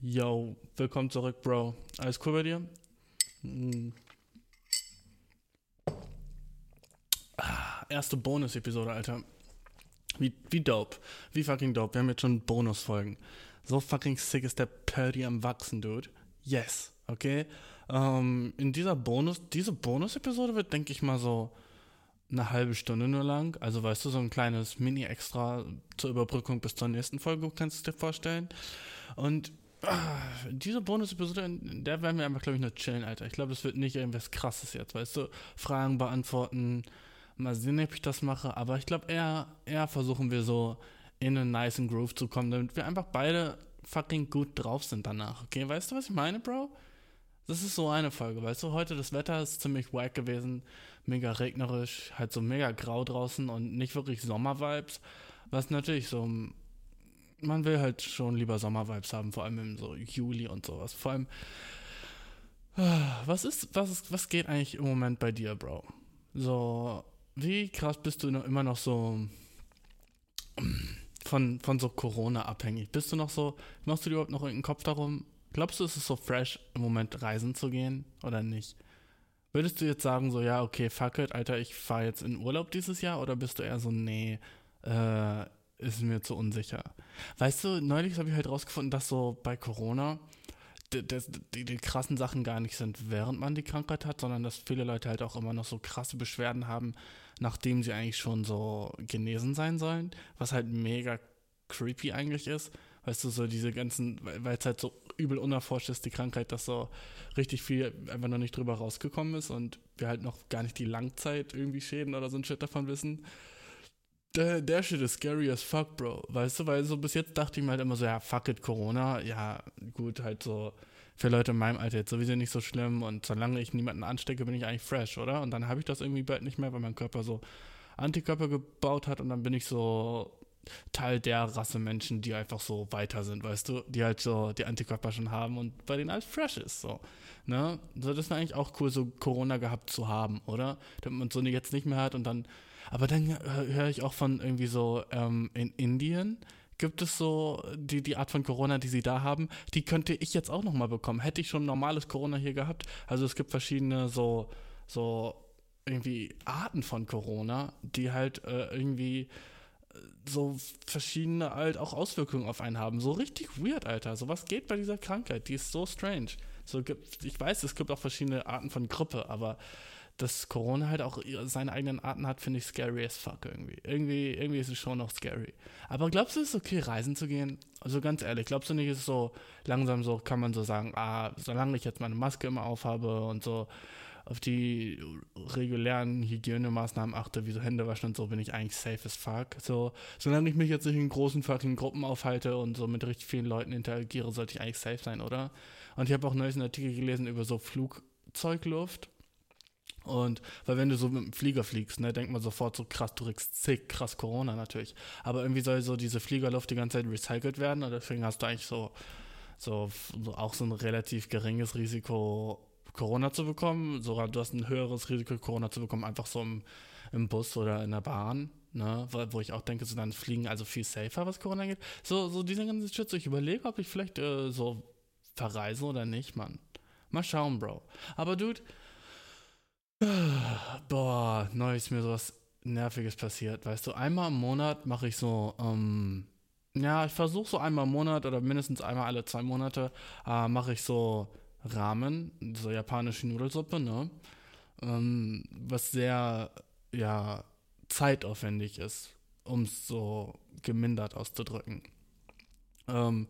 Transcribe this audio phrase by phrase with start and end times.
[0.00, 1.74] Yo, willkommen zurück, Bro.
[1.98, 2.62] Alles cool bei dir?
[3.42, 3.92] Hm.
[7.36, 9.24] Ah, erste Bonus-Episode, Alter.
[10.20, 10.98] Wie, wie dope.
[11.32, 11.94] Wie fucking dope.
[11.94, 13.16] Wir haben jetzt schon Bonusfolgen.
[13.64, 16.08] So fucking sick ist der Purdy am Wachsen, Dude.
[16.44, 17.46] Yes, okay?
[17.88, 21.50] Ähm, in dieser Bonus, diese Bonus-Episode wird, denke ich mal, so
[22.30, 23.56] eine halbe Stunde nur lang.
[23.58, 25.64] Also, weißt du, so ein kleines Mini-Extra
[25.96, 28.48] zur Überbrückung bis zur nächsten Folge, kannst du dir vorstellen.
[29.16, 29.50] Und
[30.50, 33.26] diese Bonus-Episode, der werden wir einfach, glaube ich, nur chillen, Alter.
[33.26, 35.28] Ich glaube, es wird nicht irgendwas krasses jetzt, weißt du?
[35.56, 36.82] Fragen beantworten.
[37.36, 38.56] Mal sehen, ob ich das mache.
[38.56, 40.76] Aber ich glaube, eher, eher versuchen wir so
[41.20, 45.44] in einen nice Groove zu kommen, damit wir einfach beide fucking gut drauf sind danach.
[45.44, 46.70] Okay, weißt du, was ich meine, Bro?
[47.46, 50.62] Das ist so eine Folge, weißt du, heute das Wetter ist ziemlich wack gewesen,
[51.06, 55.00] mega regnerisch, halt so mega grau draußen und nicht wirklich Sommervibes,
[55.50, 56.28] was natürlich so,
[57.40, 61.12] man will halt schon lieber Sommervibes haben, vor allem im so Juli und sowas, vor
[61.12, 61.26] allem,
[63.26, 65.84] was ist, was ist, was geht eigentlich im Moment bei dir, Bro?
[66.34, 69.18] So, wie krass bist du noch immer noch so
[71.24, 72.90] von, von so Corona abhängig?
[72.90, 75.96] Bist du noch so, machst du dir überhaupt noch irgendeinen Kopf darum, Glaubst du, es
[75.96, 78.76] ist so fresh, im Moment reisen zu gehen oder nicht?
[79.52, 82.70] Würdest du jetzt sagen, so, ja, okay, fuck it, Alter, ich fahre jetzt in Urlaub
[82.70, 83.20] dieses Jahr?
[83.20, 84.38] Oder bist du eher so, nee,
[84.82, 85.44] äh,
[85.78, 86.82] ist mir zu unsicher?
[87.38, 90.18] Weißt du, neulich habe ich halt rausgefunden, dass so bei Corona
[90.92, 91.02] die,
[91.54, 94.84] die, die, krassen Sachen gar nicht sind, während man die Krankheit hat, sondern dass viele
[94.84, 96.94] Leute halt auch immer noch so krasse Beschwerden haben,
[97.40, 101.20] nachdem sie eigentlich schon so genesen sein sollen, was halt mega
[101.68, 102.72] creepy eigentlich ist.
[103.04, 106.64] Weißt du, so diese ganzen, weil es halt so übel unerforscht ist, die Krankheit, dass
[106.64, 106.88] so
[107.36, 110.84] richtig viel einfach noch nicht drüber rausgekommen ist und wir halt noch gar nicht die
[110.84, 113.24] Langzeit irgendwie Schäden oder so ein Shit davon wissen.
[114.34, 116.22] Der, der Shit ist scary as fuck, Bro.
[116.28, 118.62] Weißt du, weil so bis jetzt dachte ich mir halt immer so, ja, fuck it,
[118.62, 119.62] Corona, ja,
[119.94, 120.72] gut, halt so
[121.16, 124.44] für Leute in meinem Alter jetzt sowieso nicht so schlimm und solange ich niemanden anstecke,
[124.44, 125.42] bin ich eigentlich fresh, oder?
[125.42, 127.40] Und dann habe ich das irgendwie bald nicht mehr, weil mein Körper so
[127.96, 130.30] Antikörper gebaut hat und dann bin ich so
[130.92, 134.64] Teil der Rasse Menschen, die einfach so weiter sind, weißt du, die halt so die
[134.64, 137.00] Antikörper schon haben und bei denen alles fresh ist, so.
[137.46, 137.80] Ne?
[137.98, 140.78] So, das wäre eigentlich auch cool, so Corona gehabt zu haben, oder?
[141.00, 142.46] Damit man so jetzt nicht mehr hat und dann,
[142.90, 146.38] aber dann höre ich auch von irgendwie so, ähm, in Indien
[146.78, 150.32] gibt es so die, die Art von Corona, die sie da haben, die könnte ich
[150.32, 151.20] jetzt auch nochmal bekommen.
[151.20, 152.84] Hätte ich schon normales Corona hier gehabt.
[153.08, 154.48] Also es gibt verschiedene so,
[154.86, 155.34] so
[155.84, 159.28] irgendwie Arten von Corona, die halt äh, irgendwie
[160.28, 160.56] so
[160.86, 163.00] verschiedene halt auch Auswirkungen auf einen haben.
[163.00, 164.16] So richtig weird, Alter.
[164.16, 165.48] So was geht bei dieser Krankheit.
[165.48, 166.30] Die ist so strange.
[166.64, 169.58] So gibt, ich weiß, es gibt auch verschiedene Arten von Grippe, aber
[170.18, 173.78] dass Corona halt auch seine eigenen Arten hat, finde ich scary as fuck irgendwie.
[173.84, 175.54] Irgendwie, irgendwie ist es schon noch scary.
[175.88, 177.58] Aber glaubst du, es ist okay, reisen zu gehen?
[177.80, 179.32] Also ganz ehrlich, glaubst du nicht, ist es so
[179.64, 183.44] langsam so, kann man so sagen, ah, solange ich jetzt meine Maske immer aufhabe und
[183.44, 183.68] so,
[184.28, 185.00] auf die
[185.36, 189.56] regulären Hygienemaßnahmen achte, wie so Hände waschen und so, bin ich eigentlich safe as fuck.
[189.62, 193.26] So, solange ich mich jetzt nicht in großen fucking Gruppen aufhalte und so mit richtig
[193.26, 195.50] vielen Leuten interagiere, sollte ich eigentlich safe sein, oder?
[195.96, 199.08] Und ich habe auch neulich einen Artikel gelesen über so Flugzeugluft.
[200.08, 203.14] Und weil wenn du so mit dem Flieger fliegst, ne, denkt man sofort so krass,
[203.14, 204.94] du kriegst zick, krass Corona natürlich.
[205.22, 208.46] Aber irgendwie soll so diese Fliegerluft die ganze Zeit recycelt werden und deswegen hast du
[208.46, 208.90] eigentlich so,
[209.58, 209.90] so,
[210.24, 212.58] so auch so ein relativ geringes Risiko,
[212.92, 214.02] Corona zu bekommen.
[214.02, 216.62] Sogar du hast ein höheres Risiko, Corona zu bekommen, einfach so im,
[217.12, 218.50] im Bus oder in der Bahn.
[218.74, 221.78] Ne, wo ich auch denke, so dann fliegen also viel safer, was Corona geht.
[222.02, 224.82] So, so diese ganzen Shit, so ich überlege, ob ich vielleicht äh, so
[225.34, 226.58] verreise oder nicht, Mann.
[227.10, 227.82] Mal schauen, Bro.
[228.16, 228.60] Aber Dude,
[230.88, 232.32] boah, neu ist mir sowas
[232.64, 233.92] Nerviges passiert, weißt du.
[233.92, 236.26] Einmal im Monat mache ich so, ähm,
[236.74, 239.90] ja, ich versuche so einmal im Monat oder mindestens einmal alle zwei Monate,
[240.26, 241.28] äh, mache ich so
[241.64, 244.10] Ramen, so japanische Nudelsuppe, ne?
[244.82, 246.50] Ähm, was sehr,
[246.92, 247.44] ja,
[247.88, 249.10] zeitaufwendig ist,
[249.44, 251.82] um es so gemindert auszudrücken.
[252.86, 253.26] Ähm,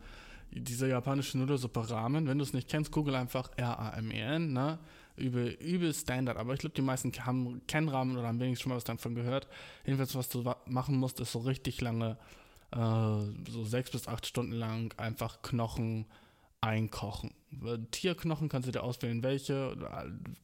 [0.50, 4.78] diese japanische Nudelsuppe Ramen, wenn du es nicht kennst, google einfach R-A-M-E-N, ne?
[5.18, 8.70] Übel, übel Standard, aber ich glaube, die meisten haben, kennen Ramen oder haben wenigstens schon
[8.70, 9.48] mal was davon gehört.
[9.84, 12.16] Jedenfalls, was du machen musst, ist so richtig lange,
[12.72, 16.06] äh, so sechs bis acht Stunden lang einfach Knochen
[16.60, 17.32] einkochen.
[17.90, 19.76] Tierknochen kannst du dir auswählen, welche.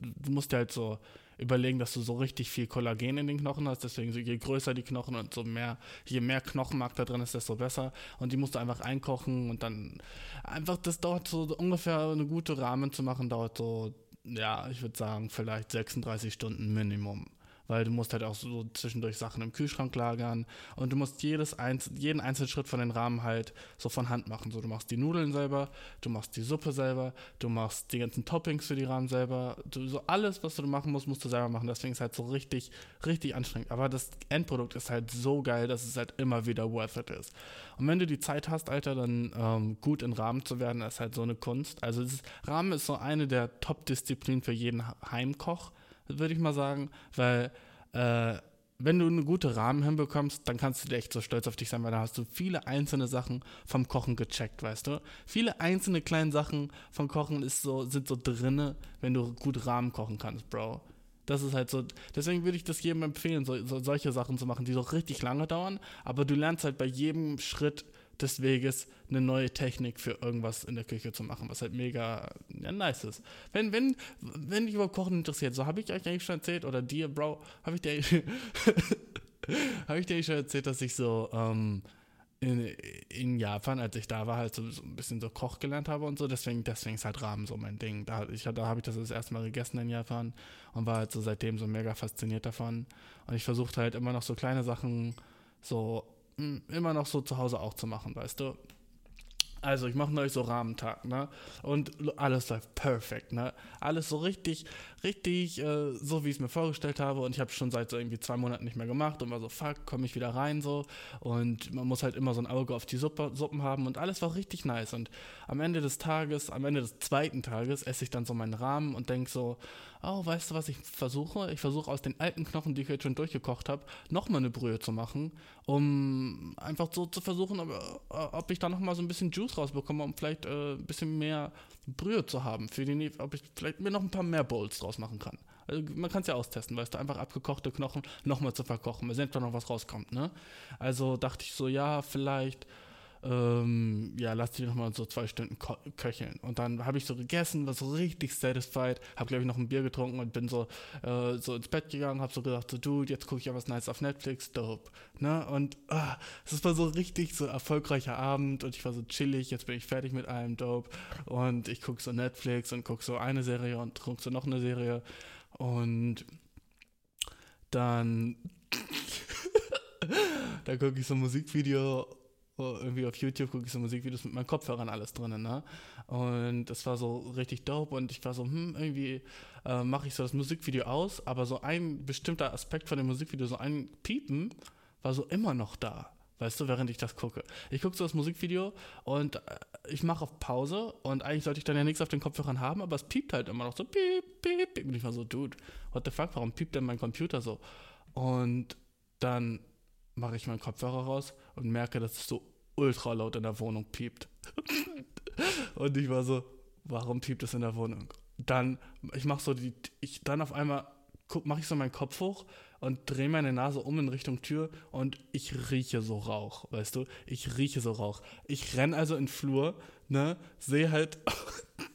[0.01, 0.99] Du musst dir halt so
[1.39, 3.85] überlegen, dass du so richtig viel Kollagen in den Knochen hast.
[3.85, 7.57] Deswegen, je größer die Knochen und so mehr, je mehr Knochenmark da drin ist, desto
[7.57, 7.93] besser.
[8.19, 9.99] Und die musst du einfach einkochen und dann
[10.45, 13.95] einfach, das dauert so ungefähr eine gute Rahmen zu machen, dauert so,
[14.25, 17.27] ja, ich würde sagen, vielleicht 36 Stunden Minimum.
[17.67, 20.47] Weil du musst halt auch so zwischendurch Sachen im Kühlschrank lagern
[20.77, 24.29] und du musst jedes Einz jeden einzelnen Schritt von den Rahmen halt so von Hand
[24.29, 24.51] machen.
[24.51, 25.71] So, du machst die Nudeln selber,
[26.01, 29.87] du machst die Suppe selber, du machst die ganzen Toppings für die Rahmen selber, du,
[29.87, 31.67] so alles, was du machen musst, musst du selber machen.
[31.67, 32.71] Deswegen ist halt so richtig,
[33.07, 33.71] richtig anstrengend.
[33.71, 37.33] Aber das Endprodukt ist halt so geil, dass es halt immer wieder worth it ist.
[37.79, 41.01] Und wenn du die Zeit hast, Alter, dann ähm, gut in Rahmen zu werden, ist
[41.01, 41.83] halt so eine Kunst.
[41.83, 45.73] Also ist, Rahmen ist so eine der Top-Disziplinen für jeden Heimkoch
[46.09, 47.51] würde ich mal sagen, weil
[47.93, 48.39] äh,
[48.79, 51.69] wenn du eine gute Rahmen hinbekommst, dann kannst du dir echt so stolz auf dich
[51.69, 55.01] sein, weil da hast du viele einzelne Sachen vom Kochen gecheckt, weißt du?
[55.27, 59.93] Viele einzelne kleine Sachen vom Kochen ist so, sind so drinne, wenn du gut Rahmen
[59.93, 60.81] kochen kannst, Bro.
[61.27, 61.85] Das ist halt so,
[62.15, 65.23] deswegen würde ich das jedem empfehlen, so, so, solche Sachen zu machen, die so richtig
[65.23, 67.87] lange dauern, aber du lernst halt bei jedem Schritt
[68.21, 72.29] des Weges eine neue Technik für irgendwas in der Küche zu machen, was halt mega
[72.49, 73.23] ja, nice ist.
[73.53, 76.83] Wenn, wenn, wenn dich über Kochen interessiert, so habe ich euch eigentlich schon erzählt, oder
[76.83, 78.03] dir, Bro, habe ich dir
[79.89, 81.83] habe ich dir schon erzählt, dass ich so ähm,
[82.41, 82.67] in,
[83.09, 86.05] in, Japan, als ich da war, halt so, so, ein bisschen so Koch gelernt habe
[86.05, 88.05] und so, deswegen, deswegen ist halt Rahmen so mein Ding.
[88.05, 90.35] Da, da habe ich das das erste Mal gegessen in Japan
[90.73, 92.87] und war halt so seitdem so mega fasziniert davon.
[93.27, 95.15] Und ich versuchte halt immer noch so kleine Sachen
[95.63, 98.55] so immer noch so zu Hause auch zu machen, weißt du?
[99.65, 101.29] Also ich mache neulich so Rahmentag, ne?
[101.63, 103.55] Und alles läuft perfekt, ne?
[103.81, 104.67] Alles so richtig,
[105.03, 107.21] richtig äh, so, wie ich es mir vorgestellt habe.
[107.21, 109.49] Und ich habe schon seit so irgendwie zwei Monaten nicht mehr gemacht und war so,
[109.49, 110.85] fuck, komme ich wieder rein so.
[111.21, 114.21] Und man muss halt immer so ein Auge auf die Suppe, Suppen haben und alles
[114.21, 114.93] war richtig nice.
[114.93, 115.11] Und
[115.49, 118.95] am Ende des Tages, am Ende des zweiten Tages esse ich dann so meinen Rahmen
[118.95, 119.57] und denke so,
[120.07, 121.51] oh, weißt du, was ich versuche?
[121.53, 124.79] Ich versuche aus den alten Knochen, die ich jetzt schon durchgekocht habe, nochmal eine Brühe
[124.79, 125.33] zu machen,
[125.67, 130.05] um einfach so zu versuchen, ob, ob ich da nochmal so ein bisschen Juice rausbekomme,
[130.05, 131.53] um vielleicht äh, ein bisschen mehr
[131.87, 134.99] Brühe zu haben, für die, ob ich vielleicht mir noch ein paar mehr Bowls draus
[134.99, 135.39] machen kann.
[135.67, 139.19] Also man kann es ja austesten, weißt du, einfach abgekochte Knochen nochmal zu verkochen, bis
[139.19, 140.31] endlich noch was rauskommt, ne?
[140.79, 142.67] Also dachte ich so, ja, vielleicht
[143.25, 145.57] ähm, ja, lass die nochmal so zwei Stunden
[145.97, 146.39] köcheln.
[146.43, 149.69] Und dann habe ich so gegessen, war so richtig satisfied, habe, glaube ich, noch ein
[149.69, 150.69] Bier getrunken und bin so,
[151.03, 153.67] äh, so ins Bett gegangen, habe so gedacht, so, Dude, jetzt gucke ich ja was
[153.67, 154.91] Nice auf Netflix, dope.
[155.19, 155.47] Ne?
[155.47, 159.67] Und ah, es war so richtig so erfolgreicher Abend und ich war so chillig, jetzt
[159.67, 160.91] bin ich fertig mit allem, dope.
[161.25, 164.61] Und ich gucke so Netflix und gucke so eine Serie und gucke so noch eine
[164.61, 165.03] Serie.
[165.57, 166.27] Und
[167.71, 168.37] dann
[170.65, 172.07] da gucke ich so ein Musikvideo
[172.57, 175.65] irgendwie auf YouTube gucke ich so Musikvideos mit meinen Kopfhörern alles drin, ne?
[176.07, 179.23] Und das war so richtig dope und ich war so, hm, irgendwie
[179.65, 183.47] äh, mache ich so das Musikvideo aus, aber so ein bestimmter Aspekt von dem Musikvideo,
[183.47, 184.55] so ein Piepen,
[185.03, 186.11] war so immer noch da.
[186.39, 187.45] Weißt du, während ich das gucke.
[187.71, 188.73] Ich gucke so das Musikvideo
[189.05, 189.41] und äh,
[189.89, 192.83] ich mache auf Pause und eigentlich sollte ich dann ja nichts auf den Kopfhörern haben,
[192.83, 194.87] aber es piept halt immer noch so piep, piep, piep.
[194.87, 195.57] Und ich war so, Dude,
[195.93, 197.61] what the fuck, warum piept denn mein Computer so?
[198.15, 198.77] Und
[199.21, 199.61] dann
[200.15, 202.43] mache ich meinen Kopfhörer raus und merke, dass es so
[202.77, 204.29] ultra laut in der Wohnung piept.
[205.75, 206.45] und ich war so,
[206.85, 208.13] warum piept es in der Wohnung?
[208.39, 208.79] Dann,
[209.15, 210.87] ich mache so die, ich dann auf einmal
[211.45, 212.45] mache ich so meinen Kopf hoch
[212.81, 217.07] und drehe meine Nase um in Richtung Tür und ich rieche so Rauch, weißt du?
[217.27, 218.23] Ich rieche so Rauch.
[218.47, 219.75] Ich renn also in den Flur,
[220.09, 221.19] ne, sehe halt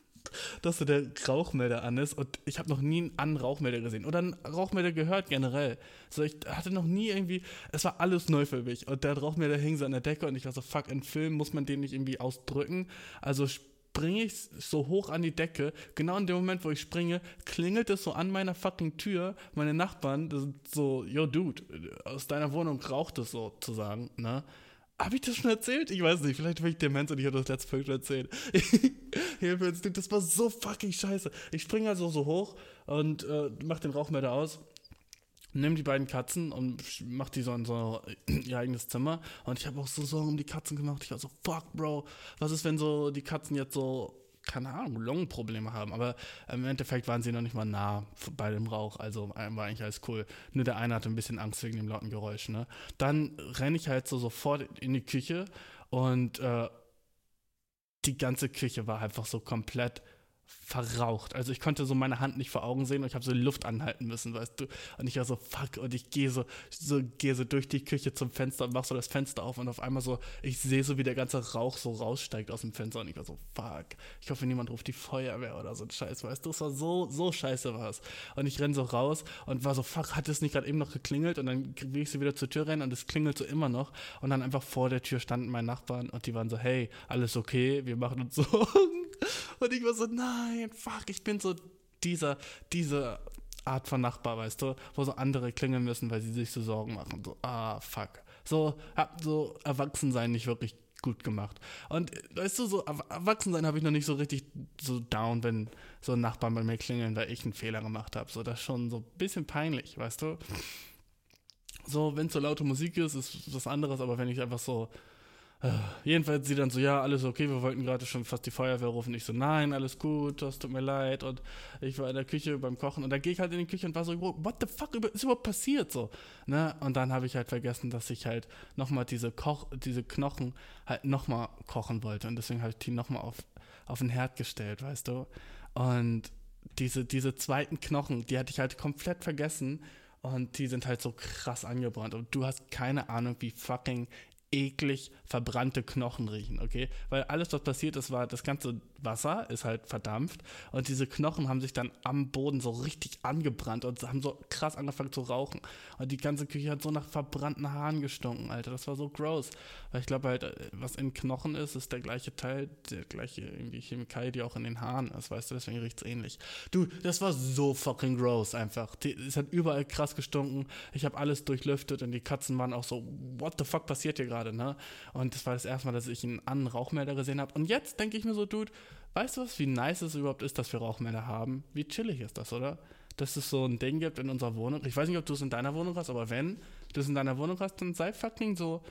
[0.62, 4.06] dass so der Rauchmelder an ist und ich habe noch nie einen an Rauchmelder gesehen
[4.06, 5.77] oder einen Rauchmelder gehört generell.
[6.10, 9.57] So, ich hatte noch nie irgendwie, es war alles neu für mich und der Rauchmelder
[9.57, 11.81] hing so an der Decke und ich war so, fuck, in Film muss man den
[11.81, 12.88] nicht irgendwie ausdrücken.
[13.21, 15.73] Also springe ich so hoch an die Decke.
[15.95, 19.35] Genau in dem Moment, wo ich springe, klingelt es so an meiner fucking Tür.
[19.56, 21.64] Meine Nachbarn, sind so, yo, Dude,
[22.06, 24.44] aus deiner Wohnung raucht es sozusagen, ne?
[24.99, 25.91] Habe ich das schon erzählt?
[25.91, 28.29] Ich weiß nicht, vielleicht bin ich Demenz und ich habe das letzte Folge schon erzählt.
[29.95, 31.31] das war so fucking scheiße.
[31.51, 34.59] Ich springe also so hoch und äh, mach den Rauchmelder aus,
[35.53, 39.21] nimm die beiden Katzen und mach die so in so ihr eigenes Zimmer.
[39.45, 41.01] Und ich habe auch so Sorgen um die Katzen gemacht.
[41.06, 42.06] Ich war so, fuck, Bro,
[42.39, 44.19] was ist, wenn so die Katzen jetzt so
[44.49, 45.94] keine Ahnung, Lungenprobleme haben.
[45.94, 46.15] Aber
[46.51, 48.97] im Endeffekt waren sie noch nicht mal nah bei dem Rauch.
[48.97, 50.25] Also war eigentlich alles cool.
[50.53, 52.49] Nur der eine hatte ein bisschen Angst wegen dem lauten Geräusch.
[52.49, 52.65] Ne?
[52.97, 55.45] Dann renne ich halt so sofort in die Küche
[55.89, 56.68] und äh,
[58.06, 60.01] die ganze Küche war einfach so komplett
[60.69, 61.35] verraucht.
[61.35, 63.65] Also ich konnte so meine Hand nicht vor Augen sehen und ich habe so Luft
[63.65, 64.68] anhalten müssen, weißt du.
[64.99, 68.13] Und ich war so, fuck, und ich gehe so, so, gehe so durch die Küche
[68.13, 70.97] zum Fenster und mach so das Fenster auf und auf einmal so, ich sehe so,
[70.97, 73.85] wie der ganze Rauch so raussteigt aus dem Fenster und ich war so, fuck,
[74.21, 76.51] ich hoffe, niemand ruft die Feuerwehr oder so ein Scheiß, weißt du.
[76.51, 78.01] Es war so, so scheiße was.
[78.35, 80.91] Und ich renn so raus und war so, fuck, hat es nicht gerade eben noch
[80.91, 81.39] geklingelt?
[81.39, 83.91] Und dann will ich so wieder zur Tür rennen und es klingelt so immer noch.
[84.21, 87.35] Und dann einfach vor der Tür standen meine Nachbarn und die waren so, hey, alles
[87.35, 89.09] okay, wir machen uns Sorgen.
[89.59, 90.39] Und ich war so, nein,
[90.74, 91.56] fuck, ich bin so
[92.04, 92.38] dieser,
[92.72, 93.19] dieser
[93.66, 96.96] Art von Nachbar, weißt du, wo so andere klingeln müssen, weil sie sich so Sorgen
[96.96, 97.24] machen.
[97.24, 98.22] So, ah, fuck.
[98.46, 101.60] So, hab so Erwachsensein nicht wirklich gut gemacht.
[101.90, 104.46] Und weißt du, so Erwachsensein habe ich noch nicht so richtig
[104.81, 105.69] so down, wenn
[106.02, 108.31] so Nachbarn bei mir klingeln, weil ich einen Fehler gemacht habe.
[108.31, 110.38] So, das ist schon so ein bisschen peinlich, weißt du.
[111.86, 114.90] So, wenn es so laute Musik ist, ist was anderes, aber wenn ich einfach so
[116.06, 119.13] jedenfalls sie dann so, ja, alles okay, wir wollten gerade schon fast die Feuerwehr rufen.
[119.13, 121.23] Ich so, nein, alles gut, das tut mir leid.
[121.23, 121.42] Und
[121.81, 123.85] ich war in der Küche beim Kochen und dann gehe ich halt in die Küche
[123.85, 125.92] und war so, what the fuck ist überhaupt passiert?
[125.92, 126.11] So,
[126.45, 126.75] ne?
[126.80, 128.47] Und dann habe ich halt vergessen, dass ich halt
[128.78, 129.33] nochmal diese
[129.83, 130.54] diese Knochen
[130.85, 132.30] halt nochmal kochen wollte.
[132.30, 133.37] Und deswegen habe ich die nochmal auf,
[133.85, 135.28] auf den Herd gestellt, weißt du?
[135.73, 136.31] Und
[136.78, 139.83] diese, diese zweiten Knochen, die hatte ich halt komplett vergessen.
[140.21, 142.13] Und die sind halt so krass angebrannt.
[142.13, 144.07] Und du hast keine Ahnung, wie fucking
[144.51, 146.89] eklig verbrannte Knochen riechen, okay?
[147.09, 150.41] Weil alles, was passiert ist, war, das ganze Wasser ist halt verdampft
[150.71, 154.75] und diese Knochen haben sich dann am Boden so richtig angebrannt und haben so krass
[154.75, 155.61] angefangen zu rauchen.
[155.97, 158.71] Und die ganze Küche hat so nach verbrannten Haaren gestunken, Alter.
[158.71, 159.49] Das war so gross.
[159.91, 163.41] Weil ich glaube halt, äh, was in Knochen ist, ist der gleiche Teil, der gleiche
[163.41, 165.56] irgendwie Chemikalie, die auch in den Haaren ist, weißt du?
[165.56, 166.39] Deswegen riecht es ähnlich.
[166.71, 168.95] Du, das war so fucking gross einfach.
[169.03, 170.68] es hat überall krass gestunken.
[170.94, 173.03] Ich habe alles durchlüftet und die Katzen waren auch so,
[173.37, 174.75] what the fuck passiert hier gerade, ne?
[175.13, 177.53] Und das war das erste Mal, dass ich einen anderen Rauchmelder gesehen habe.
[177.53, 178.71] Und jetzt denke ich mir so, Dude,
[179.13, 181.63] weißt du was, wie nice es überhaupt ist, dass wir Rauchmelder haben?
[181.73, 182.78] Wie chillig ist das, oder?
[183.18, 184.85] Dass es so ein Ding gibt in unserer Wohnung.
[184.85, 186.59] Ich weiß nicht, ob du es in deiner Wohnung hast, aber wenn
[186.94, 188.81] du es in deiner Wohnung hast, dann sei fucking so,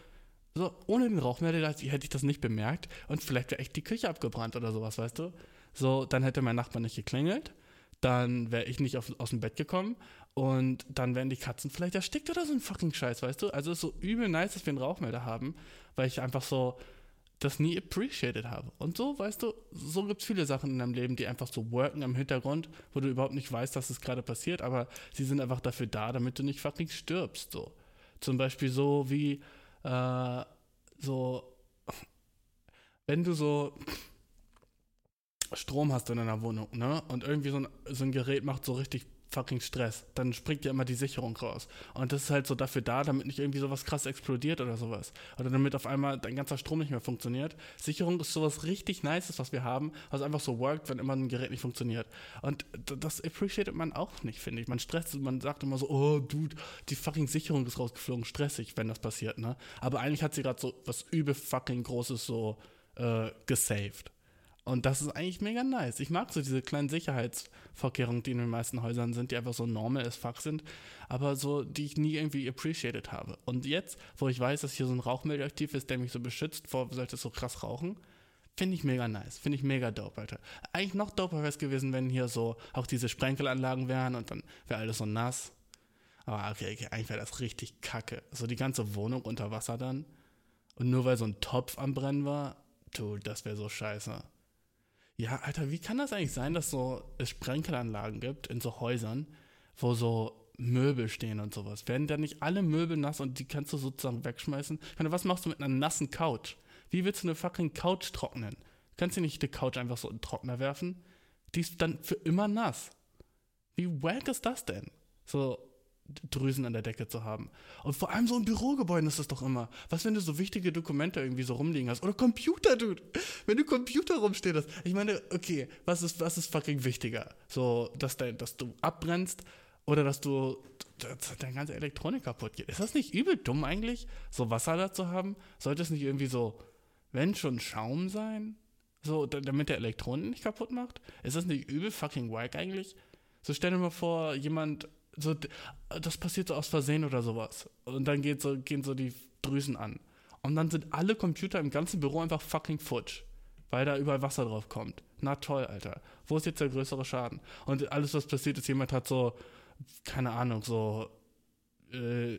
[0.55, 4.09] so ohne den Rauchmelder hätte ich das nicht bemerkt und vielleicht wäre echt die Küche
[4.09, 5.33] abgebrannt oder sowas, weißt du?
[5.73, 7.55] So, dann hätte mein Nachbar nicht geklingelt,
[8.01, 9.97] dann wäre ich nicht auf, aus dem Bett gekommen
[10.35, 13.51] und dann wären die Katzen vielleicht erstickt oder so ein fucking Scheiß, weißt du?
[13.51, 15.55] Also es ist so übel nice, dass wir einen Rauchmelder haben,
[15.97, 16.79] weil ich einfach so
[17.39, 18.73] das nie appreciated habe.
[18.79, 21.71] Und so, weißt du, so gibt es viele Sachen in deinem Leben, die einfach so
[21.71, 25.41] worken im Hintergrund, wo du überhaupt nicht weißt, dass es gerade passiert, aber sie sind
[25.41, 27.73] einfach dafür da, damit du nicht fucking stirbst, so.
[28.21, 29.41] Zum Beispiel so wie,
[29.85, 30.45] äh,
[30.99, 31.57] so,
[33.07, 33.79] wenn du so
[35.53, 38.73] Strom hast in deiner Wohnung, ne, und irgendwie so ein, so ein Gerät macht so
[38.73, 40.05] richtig fucking Stress.
[40.15, 41.69] Dann springt ja immer die Sicherung raus.
[41.95, 45.13] Und das ist halt so dafür da, damit nicht irgendwie sowas krass explodiert oder sowas.
[45.39, 47.57] Oder damit auf einmal dein ganzer Strom nicht mehr funktioniert.
[47.77, 51.29] Sicherung ist sowas richtig Nices, was wir haben, was einfach so workt, wenn immer ein
[51.29, 52.07] Gerät nicht funktioniert.
[52.43, 54.69] Und das appreciated man auch nicht, finde ich.
[54.69, 56.57] Man stresst, man sagt immer so, oh, Dude,
[56.89, 58.25] die fucking Sicherung ist rausgeflogen.
[58.25, 59.57] Stressig, wenn das passiert, ne?
[59.81, 62.59] Aber eigentlich hat sie gerade so was übel fucking Großes so
[62.97, 64.11] äh, gesaved.
[64.69, 65.99] Und das ist eigentlich mega nice.
[65.99, 69.65] Ich mag so diese kleinen Sicherheitsvorkehrungen, die in den meisten Häusern sind, die einfach so
[69.65, 70.63] normal as fuck sind,
[71.09, 73.39] aber so, die ich nie irgendwie appreciated habe.
[73.47, 76.21] Und jetzt, wo ich weiß, dass hier so ein Rauchmelder aktiv ist, der mich so
[76.21, 77.97] beschützt vor, sollte so krass rauchen,
[78.59, 79.39] finde ich mega nice.
[79.39, 80.39] Finde ich mega dope, Alter.
[80.75, 84.43] Eigentlich noch doper wäre es gewesen, wenn hier so auch diese Sprenkelanlagen wären und dann
[84.67, 85.53] wäre alles so nass.
[86.27, 88.23] Aber okay, okay eigentlich wäre das richtig kacke.
[88.33, 90.05] So die ganze Wohnung unter Wasser dann.
[90.75, 92.57] Und nur weil so ein Topf am Brennen war,
[92.93, 94.23] du, das wäre so scheiße.
[95.21, 99.27] Ja, Alter, wie kann das eigentlich sein, dass so es Sprenkelanlagen gibt in so Häusern,
[99.77, 101.89] wo so Möbel stehen und sowas?
[101.89, 104.79] Werden da nicht alle Möbel nass und die kannst du sozusagen wegschmeißen?
[104.81, 106.55] Ich meine, was machst du mit einer nassen Couch?
[106.91, 108.57] Wie willst du eine fucking Couch trocknen?
[108.97, 111.03] Kannst du nicht die Couch einfach so in den Trockner werfen?
[111.55, 112.91] Die ist dann für immer nass.
[113.75, 114.87] Wie wack ist das denn?
[115.25, 115.59] So,
[116.31, 117.51] Drüsen an der Decke zu haben.
[117.85, 119.69] Und vor allem so in Bürogebäuden ist das doch immer.
[119.91, 122.03] Was, wenn du so wichtige Dokumente irgendwie so rumliegen hast?
[122.03, 123.03] Oder Computer, dude.
[123.47, 124.69] Wenn du Computer rumstehen hast.
[124.85, 127.29] Ich meine, okay, was ist, was ist fucking wichtiger?
[127.49, 129.43] So, dass, dein, dass du abbrennst
[129.85, 130.63] oder dass du
[130.99, 132.69] dass deine ganze Elektronik kaputt geht.
[132.69, 135.37] Ist das nicht übel dumm eigentlich, so Wasser da zu haben?
[135.59, 136.59] Sollte es nicht irgendwie so,
[137.13, 138.57] wenn schon Schaum sein?
[139.03, 141.01] So, damit der Elektronik nicht kaputt macht?
[141.23, 142.97] Ist das nicht übel fucking wack eigentlich?
[143.43, 144.89] So stell dir mal vor, jemand
[145.21, 145.35] so,
[146.01, 147.69] das passiert so aus Versehen oder sowas.
[147.85, 150.01] Und dann geht so, gehen so die Drüsen an.
[150.43, 153.23] Und dann sind alle Computer im ganzen Büro einfach fucking futsch.
[153.71, 155.03] Weil da überall Wasser drauf kommt.
[155.21, 156.01] Na toll, Alter.
[156.27, 157.41] Wo ist jetzt der größere Schaden?
[157.67, 159.35] Und alles, was passiert ist, jemand hat so,
[160.05, 161.11] keine Ahnung, so
[161.93, 162.39] äh,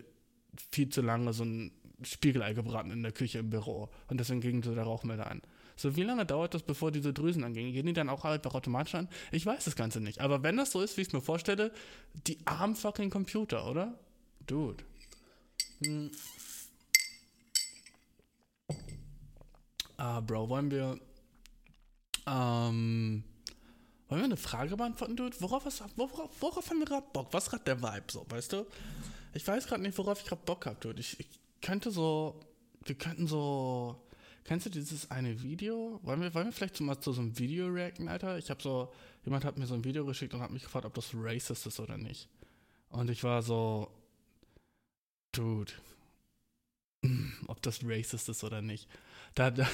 [0.71, 1.71] viel zu lange so ein
[2.01, 3.89] Spiegelei gebraten in der Küche im Büro.
[4.07, 5.41] Und deswegen ging so der Rauchmelder an.
[5.79, 7.71] So, wie lange dauert das, bevor diese Drüsen angehen?
[7.71, 9.07] Gehen die dann auch einfach automatisch an?
[9.31, 10.19] Ich weiß das Ganze nicht.
[10.19, 11.71] Aber wenn das so ist, wie ich es mir vorstelle,
[12.27, 13.97] die armen fucking Computer, oder?
[14.45, 14.83] Dude.
[15.81, 16.11] Hm.
[19.95, 20.99] Ah, Bro, wollen wir.
[22.27, 23.23] Ähm.
[24.09, 25.37] Wollen wir eine Frage beantworten, Dude?
[25.39, 27.29] Worauf, was, worauf, worauf haben wir gerade Bock?
[27.31, 28.65] Was ist gerade der Vibe so, weißt du?
[29.33, 30.99] Ich weiß gerade nicht, worauf ich gerade Bock habe, Dude.
[30.99, 31.29] Ich, ich
[31.61, 32.37] könnte so.
[32.83, 34.08] Wir könnten so
[34.45, 35.99] kennst du dieses eine Video?
[36.03, 38.37] Wollen wir, wollen wir vielleicht mal zu so einem Video reacten, Alter?
[38.37, 38.91] Ich habe so,
[39.23, 41.79] jemand hat mir so ein Video geschickt und hat mich gefragt, ob das racist ist
[41.79, 42.29] oder nicht.
[42.89, 43.91] Und ich war so,
[45.31, 45.71] Dude,
[47.47, 48.87] ob das racist ist oder nicht.
[49.35, 49.67] Da, da,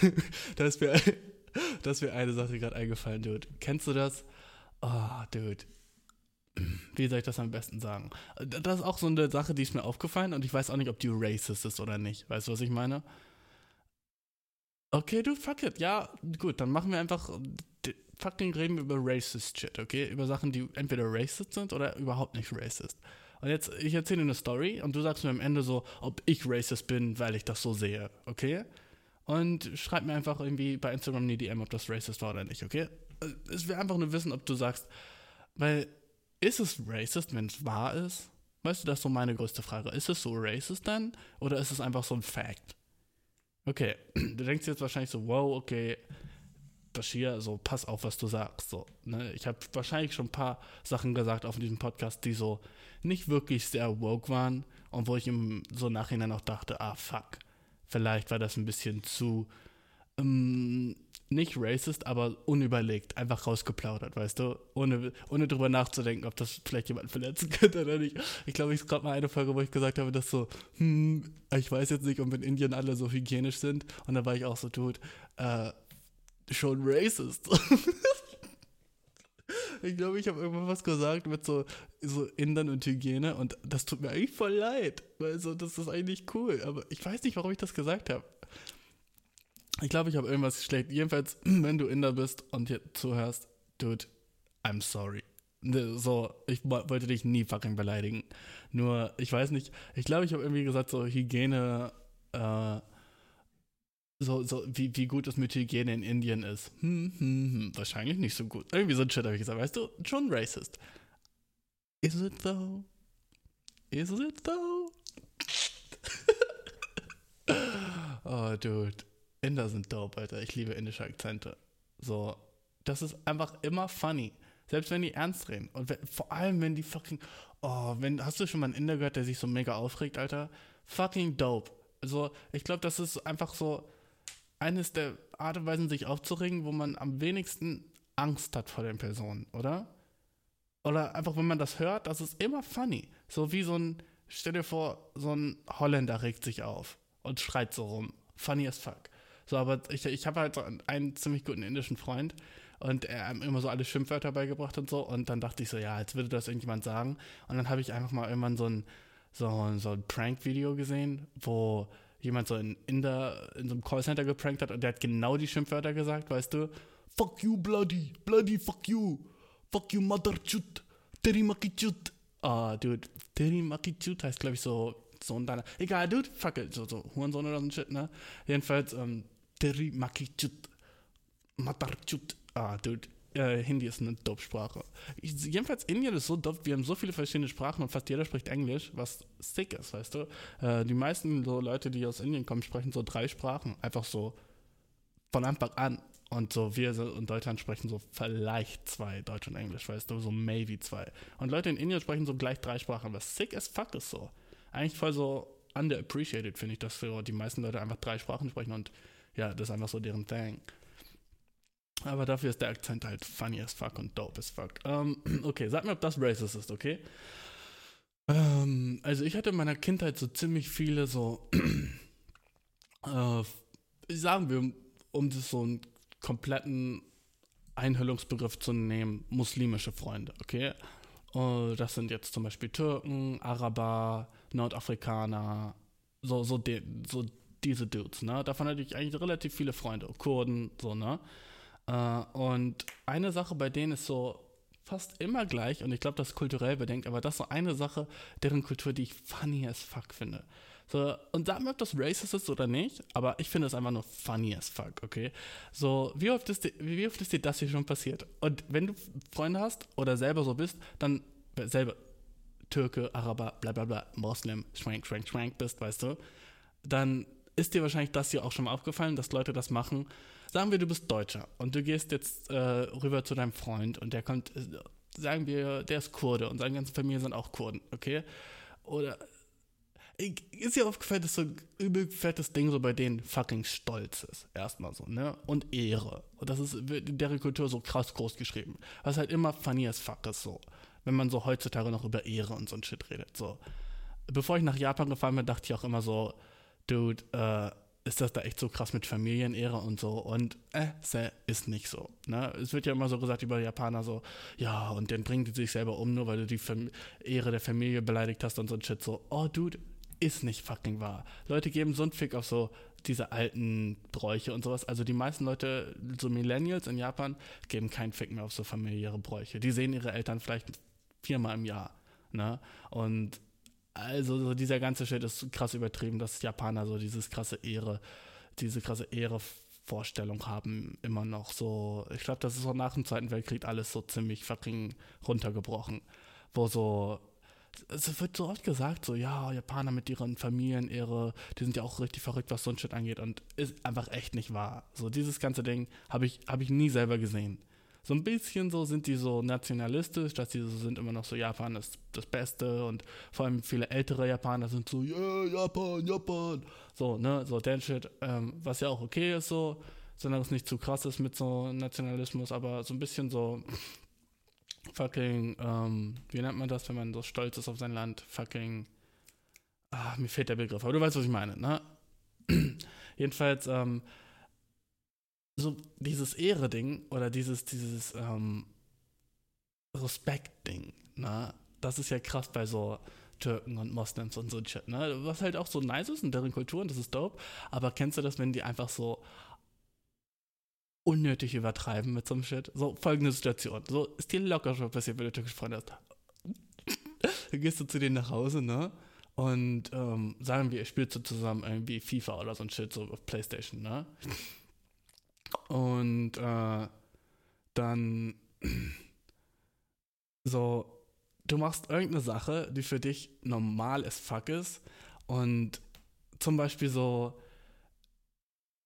[0.55, 0.93] da ist mir,
[1.83, 3.47] da ist mir eine Sache gerade eingefallen, Dude.
[3.59, 4.25] Kennst du das?
[4.81, 5.63] Oh, Dude.
[6.95, 8.11] Wie soll ich das am besten sagen?
[8.37, 10.89] Das ist auch so eine Sache, die ist mir aufgefallen und ich weiß auch nicht,
[10.89, 12.29] ob die racist ist oder nicht.
[12.29, 13.03] Weißt du, was ich meine?
[14.95, 15.77] Okay, du, fuck it.
[15.79, 16.09] Ja,
[16.39, 17.29] gut, dann machen wir einfach.
[18.17, 20.07] Fucking reden wir über racist Shit, okay?
[20.07, 22.97] Über Sachen, die entweder racist sind oder überhaupt nicht racist.
[23.41, 26.21] Und jetzt, ich erzähle dir eine Story und du sagst mir am Ende so, ob
[26.25, 28.63] ich racist bin, weil ich das so sehe, okay?
[29.25, 32.63] Und schreib mir einfach irgendwie bei Instagram eine DM, ob das racist war oder nicht,
[32.63, 32.87] okay?
[33.53, 34.87] Es wäre einfach nur wissen, ob du sagst,
[35.55, 35.87] weil
[36.39, 38.29] ist es racist, wenn es wahr ist?
[38.63, 39.89] Weißt du, das ist so meine größte Frage.
[39.89, 41.11] Ist es so racist dann?
[41.41, 42.77] Oder ist es einfach so ein Fact?
[43.65, 45.97] Okay, du denkst jetzt wahrscheinlich so, wow, okay,
[46.93, 48.69] Bashir, so pass auf, was du sagst.
[48.69, 49.33] So, ne?
[49.33, 52.59] Ich habe wahrscheinlich schon ein paar Sachen gesagt auf diesem Podcast, die so
[53.01, 57.39] nicht wirklich sehr woke waren und wo ich im so Nachhinein auch dachte, ah fuck,
[57.87, 59.47] vielleicht war das ein bisschen zu
[60.17, 60.95] ähm,
[61.29, 64.57] nicht racist, aber unüberlegt, einfach rausgeplaudert, weißt du?
[64.75, 68.17] Ohne, ohne drüber nachzudenken, ob das vielleicht jemand verletzen könnte oder nicht.
[68.45, 71.23] Ich glaube, ich gerade mal eine Folge, wo ich gesagt habe, dass so, hm,
[71.55, 73.85] ich weiß jetzt nicht, ob in Indien alle so hygienisch sind.
[74.07, 74.99] Und da war ich auch so, dude,
[75.37, 75.71] äh,
[76.51, 77.49] schon racist.
[79.81, 81.65] ich glaube, ich habe irgendwann was gesagt mit so,
[82.01, 85.89] so Indern und Hygiene und das tut mir eigentlich voll leid, weil so, das ist
[85.89, 88.23] eigentlich cool, aber ich weiß nicht, warum ich das gesagt habe.
[89.81, 90.91] Ich glaube, ich habe irgendwas schlecht.
[90.91, 94.05] Jedenfalls, wenn du Inder bist und hier zuhörst, dude,
[94.63, 95.23] I'm sorry.
[95.61, 98.23] Ne, so, ich wollte dich nie fucking beleidigen.
[98.71, 101.91] Nur, ich weiß nicht, ich glaube, ich habe irgendwie gesagt, so Hygiene,
[102.33, 102.79] äh,
[104.19, 106.71] so, so, wie, wie gut es mit Hygiene in Indien ist.
[106.79, 108.71] Hm, hm, hm, wahrscheinlich nicht so gut.
[108.73, 110.77] Irgendwie so ein Shit habe ich gesagt, weißt du, schon racist.
[112.01, 112.83] Is it though?
[113.89, 114.91] Is it though?
[118.23, 119.03] oh, dude.
[119.45, 120.41] Inder sind dope, Alter.
[120.41, 121.57] Ich liebe indische Akzente.
[121.99, 122.35] So,
[122.83, 124.33] das ist einfach immer funny.
[124.67, 125.69] Selbst wenn die ernst reden.
[125.73, 127.19] Und vor allem, wenn die fucking.
[127.61, 130.49] Oh, wenn, hast du schon mal einen Inder gehört, der sich so mega aufregt, Alter?
[130.85, 131.71] Fucking dope.
[132.01, 133.89] Also, ich glaube, das ist einfach so
[134.59, 138.97] eines der Art und Weisen, sich aufzuregen, wo man am wenigsten Angst hat vor den
[138.97, 139.87] Personen, oder?
[140.83, 143.09] Oder einfach, wenn man das hört, das ist immer funny.
[143.27, 147.73] So wie so ein, stell dir vor, so ein Holländer regt sich auf und schreit
[147.73, 148.13] so rum.
[148.35, 149.09] Funny as fuck.
[149.45, 152.33] So, aber ich, ich habe halt einen ziemlich guten indischen Freund
[152.79, 154.99] und er hat immer so alle Schimpfwörter beigebracht und so.
[155.07, 157.17] Und dann dachte ich so, ja, jetzt würde das irgendjemand sagen.
[157.47, 158.83] Und dann habe ich einfach mal irgendwann so ein,
[159.31, 161.87] so, so ein Prank-Video gesehen, wo
[162.21, 165.37] jemand so in, in, der, in so einem Callcenter geprankt hat und der hat genau
[165.37, 166.69] die Schimpfwörter gesagt, weißt du?
[167.15, 169.19] Fuck you, bloody, bloody fuck you,
[169.71, 170.83] fuck you, mother chut,
[171.21, 172.11] terimaki chut.
[172.41, 175.63] Ah, oh, dude, terimaki chut heißt, glaube ich, so Sohn deiner.
[175.77, 178.09] Egal, dude, fuck it, so, so Hurensohn oder so ein Shit, ne?
[178.47, 179.23] Jedenfalls, ähm,
[179.59, 180.69] Terimakichut,
[181.57, 182.35] Matarchut.
[182.53, 183.07] Ah, dude.
[183.35, 184.83] Äh, Hindi ist eine Dope-Sprache.
[185.21, 188.47] Jedenfalls Indien ist so dope, wir haben so viele verschiedene Sprachen und fast jeder spricht
[188.47, 190.27] Englisch, was sick ist, weißt du.
[190.61, 193.75] Äh, die meisten so Leute, die aus Indien kommen, sprechen so drei Sprachen.
[193.81, 194.35] Einfach so
[195.33, 196.01] von Anfang an.
[196.29, 200.31] Und so wir in Deutschland sprechen so vielleicht zwei, Deutsch und Englisch, weißt du, so
[200.31, 201.11] maybe zwei.
[201.37, 204.31] Und Leute in Indien sprechen so gleich drei Sprachen, was sick as fuck ist so.
[204.71, 208.71] Eigentlich voll so underappreciated, finde ich, dass so die meisten Leute einfach drei Sprachen sprechen
[208.71, 208.91] und
[209.35, 210.61] ja, das ist einfach so deren Thing.
[212.03, 214.73] Aber dafür ist der Akzent halt funny as fuck und dope as fuck.
[214.85, 216.99] Ähm, okay, sag mir, ob das racist ist, okay?
[218.27, 221.49] Ähm, also ich hatte in meiner Kindheit so ziemlich viele so,
[223.05, 223.43] äh,
[224.13, 224.71] sagen wir,
[225.11, 225.81] um das so einen
[226.19, 227.01] kompletten
[227.75, 230.73] Einhüllungsbegriff zu nehmen, muslimische Freunde, okay?
[231.33, 235.75] Uh, das sind jetzt zum Beispiel Türken, Araber, Nordafrikaner,
[236.21, 237.25] so, so, de, so
[237.65, 238.43] diese Dudes, ne?
[238.43, 241.19] Davon hatte ich eigentlich relativ viele Freunde, Kurden, so, ne?
[241.89, 244.39] Uh, und eine Sache bei denen ist so
[244.83, 247.75] fast immer gleich, und ich glaube, das ist kulturell bedenkt, aber das ist so eine
[247.75, 248.07] Sache,
[248.41, 250.43] deren Kultur, die ich funny as fuck finde.
[250.87, 253.91] So, und sag mir, ob das racist ist oder nicht, aber ich finde es einfach
[253.91, 255.31] nur funny as fuck, okay?
[255.71, 258.25] So, wie oft, ist dir, wie oft ist dir das hier schon passiert?
[258.39, 258.95] Und wenn du
[259.31, 261.23] Freunde hast oder selber so bist, dann
[261.65, 261.95] selber
[262.69, 266.17] Türke, Araber, bla bla bla, Moslem, schwank, schwank, schwank bist, weißt du,
[266.83, 267.25] dann
[267.55, 270.07] ist dir wahrscheinlich das hier auch schon mal aufgefallen, dass Leute das machen.
[270.51, 274.13] Sagen wir, du bist Deutscher und du gehst jetzt äh, rüber zu deinem Freund und
[274.13, 274.61] der kommt, äh,
[275.17, 278.23] sagen wir, der ist Kurde und seine ganze Familie sind auch Kurden, okay?
[278.83, 279.17] Oder
[280.17, 284.47] ist dir aufgefallen, dass so ein übel fettes Ding so bei denen fucking Stolz ist.
[284.53, 285.37] Erstmal so, ne?
[285.45, 286.23] Und Ehre.
[286.37, 288.77] Und das ist in deren Kultur so krass groß geschrieben.
[289.03, 290.61] Was halt immer funny as fuck ist so.
[291.03, 293.35] Wenn man so heutzutage noch über Ehre und so ein Shit redet.
[293.35, 293.59] So.
[294.27, 296.33] Bevor ich nach Japan gefahren bin, dachte ich auch immer so,
[296.87, 297.71] Dude, äh,
[298.07, 300.19] ist das da echt so krass mit Familienehre und so.
[300.19, 302.09] Und äh, ist nicht so.
[302.27, 302.53] Ne?
[302.61, 304.21] Es wird ja immer so gesagt über Japaner so,
[304.57, 306.91] ja, und dann bringen die sich selber um, nur weil du die Fam
[307.23, 309.03] Ehre der Familie beleidigt hast und so ein Shit.
[309.03, 309.79] So, oh, Dude,
[310.19, 311.25] ist nicht fucking wahr.
[311.47, 312.69] Leute geben so einen Fick auf so
[313.07, 314.85] diese alten Bräuche und sowas.
[314.85, 317.35] Also die meisten Leute, so Millennials in Japan,
[317.69, 319.59] geben keinen Fick mehr auf so familiäre Bräuche.
[319.59, 320.67] Die sehen ihre Eltern vielleicht
[321.23, 321.91] viermal im Jahr.
[322.31, 322.59] Ne?
[322.91, 323.39] Und
[323.95, 328.01] also so dieser ganze Shit ist krass übertrieben, dass Japaner so dieses krasse Ehre,
[328.59, 332.05] diese krasse Ehre-Vorstellung haben, immer noch so.
[332.13, 334.93] Ich glaube, das ist auch nach dem Zweiten Weltkrieg alles so ziemlich fucking
[335.27, 336.01] runtergebrochen.
[336.53, 337.19] Wo so
[337.89, 341.99] es wird so oft gesagt, so, ja, Japaner mit ihren Familienehre, die sind ja auch
[341.99, 344.83] richtig verrückt, was so ein Shit angeht und ist einfach echt nicht wahr.
[344.93, 347.57] So, dieses ganze Ding habe ich, hab ich nie selber gesehen.
[348.05, 351.35] So ein bisschen so sind die so nationalistisch, dass die so sind immer noch so,
[351.35, 356.63] Japan ist das Beste und vor allem viele ältere Japaner sind so, yeah, Japan, Japan.
[356.93, 359.81] So, ne, so der Shit, ähm, was ja auch okay ist so,
[360.17, 363.63] sondern es nicht zu krass ist mit so Nationalismus, aber so ein bisschen so,
[364.93, 368.23] fucking, ähm, wie nennt man das, wenn man so stolz ist auf sein Land?
[368.27, 368.85] Fucking,
[369.89, 371.81] ah, mir fehlt der Begriff, aber du weißt, was ich meine, ne?
[373.17, 374.03] Jedenfalls, ähm,
[375.57, 378.65] so dieses Ehre-Ding oder dieses, dieses, ähm,
[379.95, 381.53] Respekt-Ding, ne?
[381.81, 382.99] Das ist ja krass bei so
[383.39, 385.23] Türken und Moslems und so Shit, ne?
[385.23, 387.37] Was halt auch so nice ist in deren Kulturen, das ist dope.
[387.71, 389.23] Aber kennst du das, wenn die einfach so
[391.03, 392.71] unnötig übertreiben mit so einem Shit.
[392.73, 393.83] So, folgende Situation.
[393.87, 395.91] So, ist dir locker schon passiert, wenn du türkisch Freunde hast.
[397.51, 398.91] Dann gehst du zu denen nach Hause, ne?
[399.35, 403.03] Und ähm, sagen wir, ihr spielt so zusammen irgendwie FIFA oder so ein Shit, so
[403.03, 404.05] auf Playstation, ne?
[405.67, 406.87] Und äh,
[407.73, 408.35] dann
[410.43, 411.03] so,
[411.45, 414.81] du machst irgendeine Sache, die für dich normal as fuck ist
[415.27, 415.81] und
[416.39, 417.39] zum Beispiel so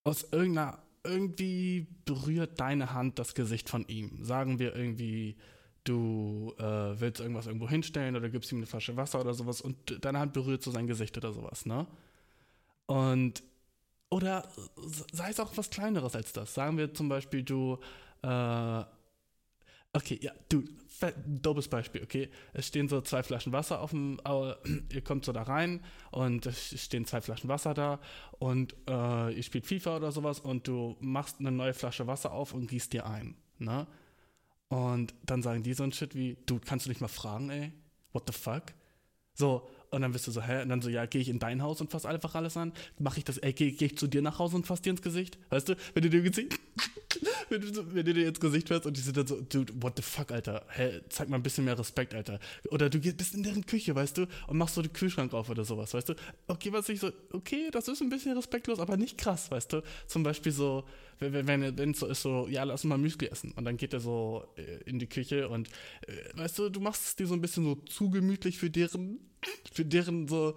[0.03, 4.23] aus irgendeiner irgendwie berührt deine Hand das Gesicht von ihm.
[4.23, 5.37] Sagen wir irgendwie,
[5.83, 10.03] du äh, willst irgendwas irgendwo hinstellen oder gibst ihm eine Flasche Wasser oder sowas und
[10.03, 11.87] deine Hand berührt so sein Gesicht oder sowas, ne?
[12.85, 13.43] Und
[14.09, 14.47] oder
[15.11, 16.53] sei es auch was Kleineres als das.
[16.53, 17.79] Sagen wir zum Beispiel, du
[18.23, 18.83] äh,
[19.91, 20.63] Okay, ja, du,
[21.25, 22.29] dobes Beispiel, okay.
[22.53, 24.53] Es stehen so zwei Flaschen Wasser auf dem, äh,
[24.93, 27.99] ihr kommt so da rein und es stehen zwei Flaschen Wasser da
[28.37, 32.53] und äh, ihr spielt FIFA oder sowas und du machst eine neue Flasche Wasser auf
[32.53, 33.87] und gießt dir ein, ne?
[34.67, 37.73] Und dann sagen die so ein Shit wie, du, kannst du nicht mal fragen, ey?
[38.13, 38.65] What the fuck?
[39.33, 40.61] So, und dann bist du so, hä?
[40.61, 42.73] Und dann so, ja, gehe ich in dein Haus und fass einfach alles an?
[42.99, 45.01] Mache ich das, ey, gehe geh ich zu dir nach Hause und fass dir ins
[45.01, 45.37] Gesicht?
[45.49, 46.23] Weißt du, wenn du dir
[47.49, 49.93] wenn, du, wenn du dir ins Gesicht fährst und die sind dann so, dude, what
[49.95, 50.63] the fuck, Alter?
[50.69, 52.39] Hä, zeig mal ein bisschen mehr Respekt, Alter.
[52.69, 55.65] Oder du bist in deren Küche, weißt du, und machst so den Kühlschrank auf oder
[55.65, 56.15] sowas, weißt du?
[56.47, 59.81] Okay, was ich so, okay, das ist ein bisschen respektlos, aber nicht krass, weißt du?
[60.07, 60.85] Zum Beispiel so,
[61.19, 63.51] wenn, wenn, wenn so ist, so, ja, lass mal Müsli essen.
[63.53, 65.69] Und dann geht er so äh, in die Küche und,
[66.07, 69.19] äh, weißt du, du machst es dir so ein bisschen so zu gemütlich für deren,
[69.73, 70.55] für deren so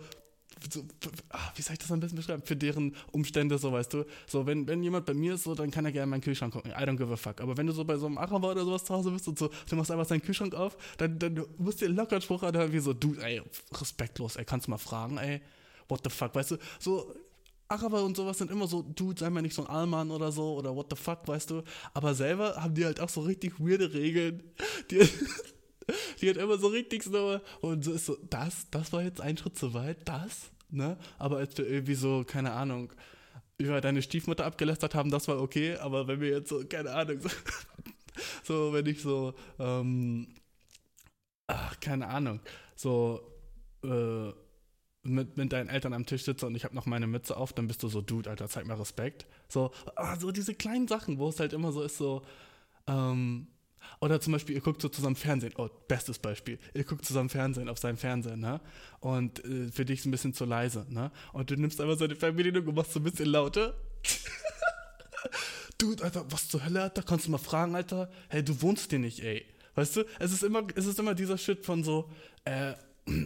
[0.71, 0.85] so,
[1.31, 2.43] ah, wie soll ich das am besten beschreiben?
[2.45, 4.05] Für deren Umstände, so weißt du.
[4.27, 6.53] So, wenn, wenn jemand bei mir ist, so, dann kann er gerne in meinen Kühlschrank
[6.53, 6.71] gucken.
[6.71, 7.41] I don't give a fuck.
[7.41, 9.51] Aber wenn du so bei so einem Araber oder sowas zu Hause bist und so,
[9.69, 12.73] du machst einfach seinen Kühlschrank auf, dann, dann musst du dir locker einen Spruch anhören,
[12.73, 15.41] wie so, du, ey, respektlos, ey, kannst du mal fragen, ey,
[15.89, 17.15] what the fuck, weißt du, so,
[17.73, 20.55] Araber und sowas sind immer so, du, sei mal nicht so ein Allmann oder so
[20.55, 21.63] oder what the fuck, weißt du.
[21.95, 24.43] Aber selber haben die halt auch so richtig weirde Regeln.
[24.91, 24.99] Die,
[26.21, 29.37] die hat immer so richtig so, und so ist so, das, das war jetzt ein
[29.39, 30.99] Schritt zu weit, das, ne?
[31.19, 32.93] Aber als wir irgendwie so, keine Ahnung,
[33.59, 37.21] über deine Stiefmutter abgelästert haben, das war okay, aber wenn wir jetzt so, keine Ahnung,
[37.21, 37.29] so,
[38.45, 40.29] so wenn ich so, ähm,
[41.47, 42.41] ach, keine Ahnung,
[42.77, 43.21] so,
[43.85, 44.33] äh,
[45.03, 47.67] mit, mit deinen Eltern am Tisch sitze und ich habe noch meine Mütze auf, dann
[47.67, 49.27] bist du so, Dude, Alter, zeig mal Respekt.
[49.49, 52.23] So, ah, so diese kleinen Sachen, wo es halt immer so ist, so,
[52.87, 53.49] ähm,
[54.01, 55.53] oder zum Beispiel, ihr guckt so zusammen Fernsehen.
[55.57, 56.59] Oh, bestes Beispiel.
[56.75, 58.61] Ihr guckt zusammen Fernsehen auf seinem Fernsehen, ne?
[59.01, 61.11] Und äh, für dich ist ein bisschen zu leise, ne?
[61.33, 63.75] Und du nimmst einfach seine Fernbedienung und machst so ein bisschen lauter.
[65.79, 67.03] Dude, Alter, was zur Hölle, Alter?
[67.03, 68.11] Kannst du mal fragen, Alter?
[68.29, 69.47] Hey, du wohnst hier nicht, ey.
[69.75, 70.05] Weißt du?
[70.19, 72.11] Es ist immer, es ist immer dieser Shit von so,
[72.45, 72.75] äh,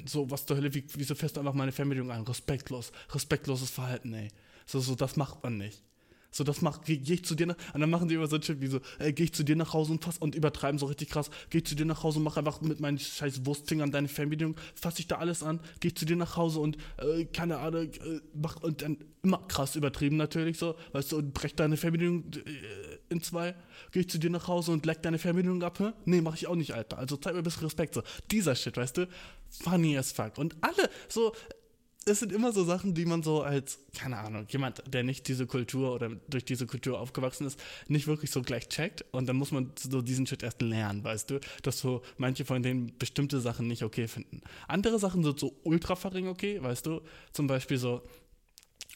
[0.06, 2.22] so, was zur Hölle, wie, wieso fährst du einfach meine Fernbedienung an?
[2.22, 4.28] Respektlos, respektloses Verhalten, ey.
[4.66, 5.82] So, so, das macht man nicht.
[6.37, 8.40] So, das macht, gehe geh ich zu dir nach, und dann machen die immer so
[8.40, 10.87] Shit wie so, äh, gehe ich zu dir nach Hause und fass, und übertreiben so
[10.87, 13.90] richtig krass, gehe ich zu dir nach Hause und mach einfach mit meinen scheiß Wurstfingern
[13.90, 17.25] deine Fernbedienung, fasse ich da alles an, gehe ich zu dir nach Hause und, äh,
[17.25, 21.55] keine Ahnung, äh, mach, und dann immer krass übertrieben natürlich so, weißt du, und brech
[21.55, 23.55] deine Fernbedienung äh, in zwei,
[23.92, 25.92] gehe ich zu dir nach Hause und leck deine Fernbedienung ab, hä?
[26.05, 26.99] Nee, mach ich auch nicht, Alter.
[26.99, 28.03] Also zeig mir ein bisschen Respekt, so.
[28.31, 29.09] Dieser Shit, weißt du?
[29.49, 30.38] Funny as fuck.
[30.38, 31.33] Und alle, so,
[32.08, 35.46] es sind immer so Sachen, die man so als, keine Ahnung, jemand, der nicht diese
[35.46, 39.04] Kultur oder durch diese Kultur aufgewachsen ist, nicht wirklich so gleich checkt.
[39.10, 42.62] Und dann muss man so diesen Shit erst lernen, weißt du, dass so manche von
[42.62, 44.40] denen bestimmte Sachen nicht okay finden.
[44.68, 47.00] Andere Sachen sind so ultra fucking okay, weißt du,
[47.32, 48.02] zum Beispiel so,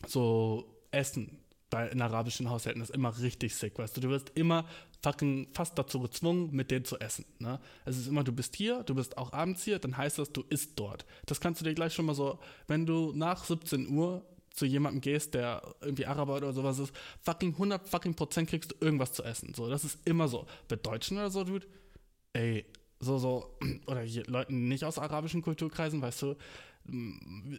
[0.07, 4.67] so Essen bei in arabischen Haushalten ist immer richtig sick, weißt du, du wirst immer
[5.03, 7.25] fucking fast dazu gezwungen, mit denen zu essen.
[7.39, 7.61] Ne?
[7.85, 10.43] Es ist immer, du bist hier, du bist auch abends hier, dann heißt das, du
[10.49, 11.07] isst dort.
[11.27, 15.01] Das kannst du dir gleich schon mal so, wenn du nach 17 Uhr zu jemandem
[15.01, 19.23] gehst, der irgendwie Araber oder sowas ist, fucking 100 fucking Prozent kriegst du irgendwas zu
[19.23, 19.55] essen.
[19.55, 20.47] So, das ist immer so.
[20.69, 21.67] Bei Deutschen oder so, Dude,
[22.33, 22.67] ey,
[22.99, 26.37] so, so, oder hier, Leuten nicht aus arabischen Kulturkreisen, weißt du,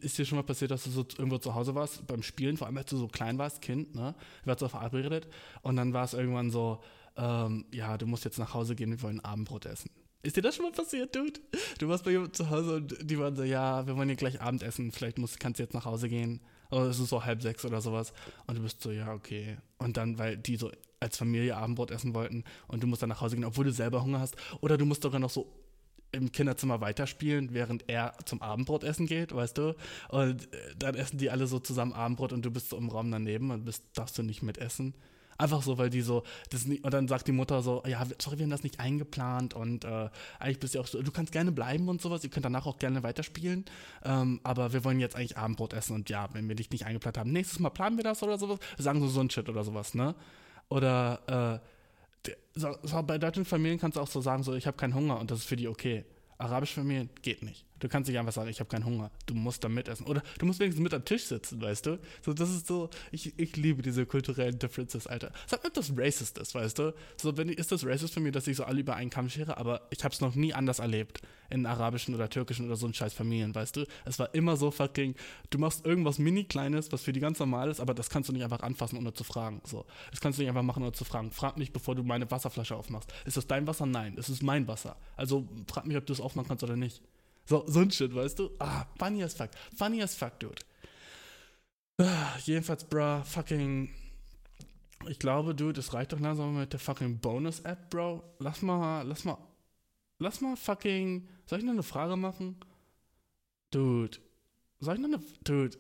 [0.01, 2.67] ist dir schon mal passiert, dass du so irgendwo zu Hause warst beim Spielen, vor
[2.67, 4.15] allem als du so klein warst, Kind, ne?
[4.43, 5.27] Wir waren so verabredet
[5.61, 6.81] und dann war es irgendwann so,
[7.17, 9.89] ähm, ja, du musst jetzt nach Hause gehen, wir wollen Abendbrot essen.
[10.23, 11.39] Ist dir das schon mal passiert, Dude?
[11.79, 14.39] Du warst bei jemandem zu Hause und die waren so, ja, wir wollen hier gleich
[14.39, 16.41] Abend essen, vielleicht musst, kannst du jetzt nach Hause gehen.
[16.69, 18.13] Oder es ist so halb sechs oder sowas.
[18.47, 19.57] Und du bist so, ja, okay.
[19.77, 23.21] Und dann, weil die so als Familie Abendbrot essen wollten und du musst dann nach
[23.21, 24.35] Hause gehen, obwohl du selber Hunger hast.
[24.61, 25.51] Oder du musst sogar noch so
[26.11, 29.75] im Kinderzimmer weiterspielen, während er zum Abendbrot essen geht, weißt du?
[30.09, 33.09] Und äh, dann essen die alle so zusammen Abendbrot und du bist so im Raum
[33.11, 34.93] daneben und bist, darfst du nicht mitessen.
[35.41, 38.37] Einfach so, weil die so, das nicht, und dann sagt die Mutter so, ja, sorry,
[38.37, 41.51] wir haben das nicht eingeplant und äh, eigentlich bist du auch so, du kannst gerne
[41.51, 43.65] bleiben und sowas, ihr könnt danach auch gerne weiterspielen,
[44.05, 47.17] ähm, aber wir wollen jetzt eigentlich Abendbrot essen und ja, wenn wir dich nicht eingeplant
[47.17, 49.95] haben, nächstes Mal planen wir das oder sowas, sagen so so ein Shit oder sowas,
[49.95, 50.13] ne?
[50.69, 51.59] Oder,
[52.27, 54.93] äh, so, so, bei deutschen Familien kannst du auch so sagen, so, ich habe keinen
[54.93, 56.05] Hunger und das ist für die okay.
[56.37, 57.65] Arabische Familien geht nicht.
[57.81, 59.11] Du kannst nicht einfach sagen, ich habe keinen Hunger.
[59.25, 60.05] Du musst da mitessen.
[60.05, 61.99] Oder du musst wenigstens mit am Tisch sitzen, weißt du?
[62.21, 65.31] So, das ist so, ich, ich liebe diese kulturellen Differences, Alter.
[65.47, 66.93] Sag mir, ob das racist ist, weißt du?
[67.19, 69.57] So, wenn, ist das racist für mich, dass ich so alle über einen Kamm schere?
[69.57, 71.21] Aber ich habe es noch nie anders erlebt.
[71.49, 73.85] In arabischen oder türkischen oder so ein scheiß Familien, weißt du?
[74.05, 75.15] Es war immer so fucking,
[75.49, 78.43] du machst irgendwas mini-kleines, was für die ganz normal ist, aber das kannst du nicht
[78.43, 79.61] einfach anfassen, ohne zu fragen.
[79.65, 81.31] So, das kannst du nicht einfach machen, ohne zu fragen.
[81.31, 83.11] Frag nicht, bevor du meine Wasserflasche aufmachst.
[83.25, 83.85] Ist das dein Wasser?
[83.85, 84.15] Nein.
[84.17, 84.95] Es ist mein Wasser.
[85.17, 87.01] Also frag mich, ob du es aufmachen kannst oder nicht.
[87.45, 88.51] So, so ein Shit, weißt du?
[88.59, 89.49] Ah, funny as fuck.
[89.75, 90.61] Funny as fuck, dude.
[91.99, 93.89] Ah, jedenfalls, bro, fucking.
[95.07, 98.23] Ich glaube, dude, es reicht doch langsam mit der fucking Bonus-App, bro.
[98.39, 99.37] Lass mal, lass mal,
[100.19, 101.27] lass mal fucking.
[101.45, 102.57] Soll ich noch eine Frage machen?
[103.71, 104.17] Dude.
[104.79, 105.23] Soll ich noch eine.
[105.43, 105.77] Dude.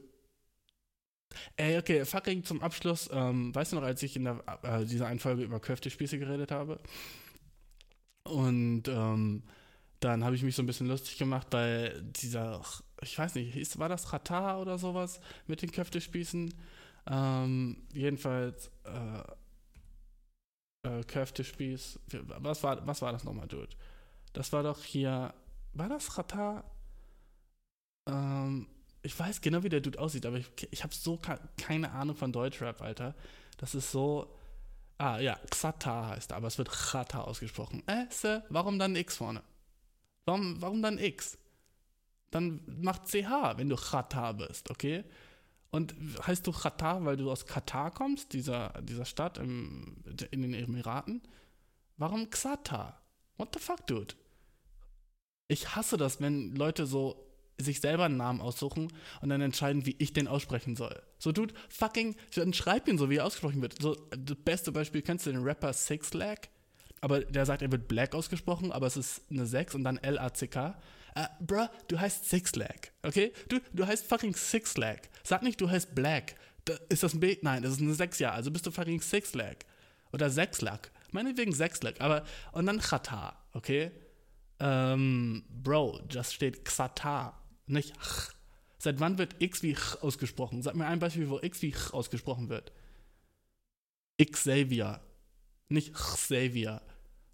[1.55, 3.09] Ey, okay, fucking zum Abschluss.
[3.11, 6.51] Ähm, weißt du noch, als ich in der, äh, dieser einen Folge über Köftespieße geredet
[6.51, 6.79] habe?
[8.23, 9.43] Und, ähm,
[10.01, 12.61] dann habe ich mich so ein bisschen lustig gemacht bei dieser,
[13.01, 16.53] ich weiß nicht, war das Ratar oder sowas mit den Köftespießen?
[17.07, 19.23] Ähm, jedenfalls, äh,
[20.89, 21.99] äh, Köftespieß,
[22.39, 23.75] was war, was war das nochmal, Dude?
[24.33, 25.33] Das war doch hier,
[25.73, 26.63] war das Ratar?
[28.07, 28.67] Ähm,
[29.03, 31.19] ich weiß genau, wie der Dude aussieht, aber ich, ich habe so
[31.57, 33.13] keine Ahnung von Deutschrap, Alter.
[33.57, 34.35] Das ist so,
[34.97, 37.83] ah ja, Xatar heißt er, aber es wird Chata ausgesprochen.
[37.87, 38.07] Äh,
[38.49, 39.43] warum dann X vorne?
[40.25, 41.37] Warum, warum dann X?
[42.29, 45.03] Dann mach CH, wenn du Chata bist, okay?
[45.71, 49.97] Und heißt du Chata, weil du aus Katar kommst, dieser, dieser Stadt im,
[50.31, 51.21] in den Emiraten?
[51.97, 53.01] Warum Xata?
[53.37, 54.15] What the fuck, dude?
[55.47, 59.95] Ich hasse das, wenn Leute so sich selber einen Namen aussuchen und dann entscheiden, wie
[59.99, 61.01] ich den aussprechen soll.
[61.19, 63.81] So, dude, fucking, dann schreib ihn so, wie er ausgesprochen wird.
[63.81, 66.47] So, das beste Beispiel, kennst du den Rapper Six Lag?
[67.01, 70.77] Aber der sagt, er wird Black ausgesprochen, aber es ist eine 6 und dann L-A-C-K.
[71.17, 73.33] Uh, bruh, du heißt Six Lag, okay?
[73.49, 74.99] Du, du heißt fucking Six Lag.
[75.23, 76.35] Sag nicht, du heißt Black.
[76.63, 77.37] Da, ist das ein B?
[77.41, 79.55] Nein, das ist eine 6 ja, also bist du fucking Six Lag.
[80.13, 80.79] Oder Sechs Lag.
[81.11, 83.91] Meinetwegen Sechs Lag, aber, und dann Chata, okay?
[84.59, 88.29] Ähm, Bro, das steht Xata, nicht Ch.
[88.77, 90.61] Seit wann wird X wie Ch ausgesprochen?
[90.61, 92.71] Sag mir ein Beispiel, wo X wie Ch ausgesprochen wird.
[94.23, 95.01] Xavier,
[95.67, 96.81] nicht Xavier.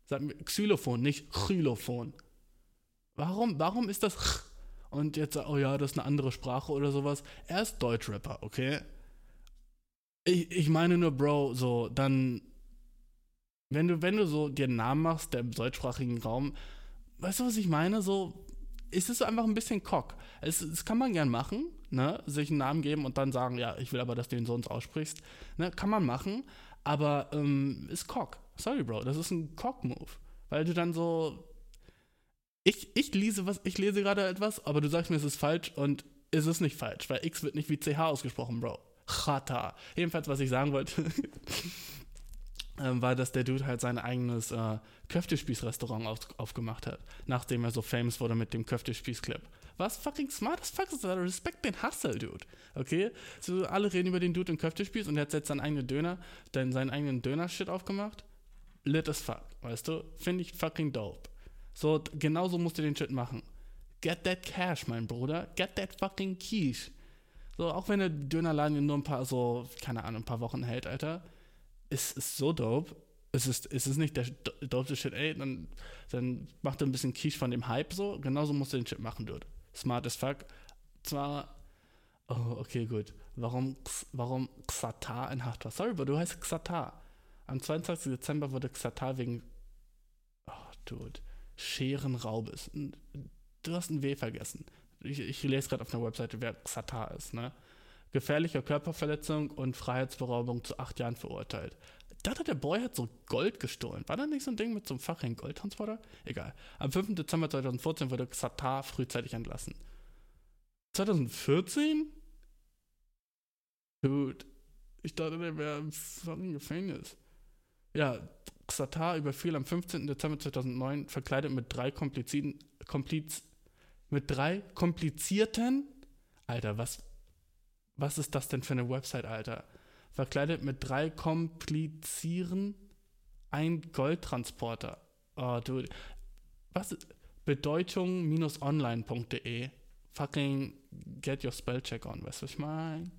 [0.08, 2.14] Sag mir Xylophon, nicht Xylophon.
[3.16, 4.42] Warum, warum ist das Ch?
[4.90, 7.24] Und jetzt, oh ja, das ist eine andere Sprache oder sowas.
[7.48, 8.80] Er ist Deutschrapper, okay?
[10.24, 12.42] Ich, ich meine nur, Bro, so, dann,
[13.70, 16.56] wenn du, wenn du so dir einen Namen machst, der im deutschsprachigen Raum,
[17.18, 18.02] weißt du, was ich meine?
[18.02, 18.46] So,
[18.92, 20.16] ist es einfach ein bisschen Cock.
[20.40, 23.78] Es, das kann man gern machen, ne, sich einen Namen geben und dann sagen, ja,
[23.78, 25.22] ich will aber, dass du den so uns aussprichst.
[25.58, 26.46] Ne, kann man machen,
[26.86, 28.38] aber ähm, ist Cock.
[28.58, 30.12] Sorry, Bro, das ist ein Cock-Move.
[30.50, 31.44] Weil du dann so.
[32.64, 35.72] Ich, ich lese was, ich lese gerade etwas, aber du sagst mir, es ist falsch
[35.76, 38.80] und es ist nicht falsch, weil X wird nicht wie CH ausgesprochen, Bro.
[39.08, 39.74] Chata.
[39.96, 41.06] Jedenfalls, was ich sagen wollte,
[42.80, 47.72] ähm, war, dass der Dude halt sein eigenes äh, Köftespieß-Restaurant auf, aufgemacht hat, nachdem er
[47.72, 49.42] so famous wurde mit dem Köftespieß-Clip.
[49.78, 51.18] Was fucking smart as fuck ist das?
[51.18, 52.46] Respekt den Hustle, Dude.
[52.76, 53.12] Okay?
[53.40, 56.18] So, alle reden über den Dude im Köftespieß und er hat jetzt seinen eigenen Döner,
[56.52, 58.24] dann seinen eigenen Döner-Shit aufgemacht.
[58.88, 60.04] Lit as fuck, weißt du?
[60.18, 61.30] Finde ich fucking dope.
[61.74, 63.44] So, genauso musst du den Shit machen.
[64.02, 65.48] Get that cash, mein Bruder.
[65.56, 66.92] Get that fucking quiche.
[67.58, 70.86] So, auch wenn der Dönerladen nur ein paar, so, keine Ahnung, ein paar Wochen hält,
[70.86, 71.24] Alter,
[71.90, 72.96] ist, ist so dope.
[73.32, 74.26] Es ist, es ist nicht der
[74.62, 75.68] dopeste Shit, ey, dann,
[76.10, 78.20] dann macht er ein bisschen Quiche von dem Hype so.
[78.20, 79.46] Genauso musst du den Shit machen, Dude.
[79.76, 80.38] Smart as fuck.
[81.04, 81.56] Zwar,
[82.28, 83.14] oh, okay, gut.
[83.36, 83.76] Warum,
[84.14, 85.72] warum Xatar in Haft war?
[85.72, 87.02] Sorry, aber du heißt Xatar.
[87.48, 88.12] Am 22.
[88.12, 89.42] Dezember wurde Xatar wegen,
[90.48, 91.20] oh, Dude,
[91.56, 92.70] Scherenraubes.
[93.64, 94.66] Du hast ein W vergessen
[95.02, 97.52] ich, ich lese gerade auf der Webseite, wer Xatar ist, ne?
[98.12, 101.78] Gefährlicher Körperverletzung und Freiheitsberaubung zu acht Jahren verurteilt.
[102.24, 104.04] Da hat der Boy hat so Gold gestohlen.
[104.08, 106.02] War da nicht so ein Ding mit so einem Fachring Goldtransporter?
[106.26, 106.54] Egal.
[106.80, 107.16] Am 5.
[107.16, 109.76] Dezember 2014 wurde Xatar frühzeitig entlassen.
[110.96, 112.08] 2014?
[114.02, 114.46] Dude,
[115.04, 117.16] ich dachte, der wäre im fucking Gefängnis.
[117.98, 118.20] Ja,
[118.68, 120.06] Xatar überfiel am 15.
[120.06, 123.42] Dezember 2009 verkleidet mit drei komplizierten, kompliz,
[124.12, 125.88] mit drei komplizierten.
[126.46, 127.04] Alter, was,
[127.96, 129.64] was ist das denn für eine Website, Alter?
[130.12, 132.76] Verkleidet mit drei komplizieren
[133.50, 135.02] ein Goldtransporter.
[135.36, 135.84] Oh, du.
[136.74, 136.96] Was?
[137.46, 139.70] Bedeutung-online.de.
[140.14, 140.74] Fucking
[141.22, 143.10] get your spell check on, weißt du, was ich meine?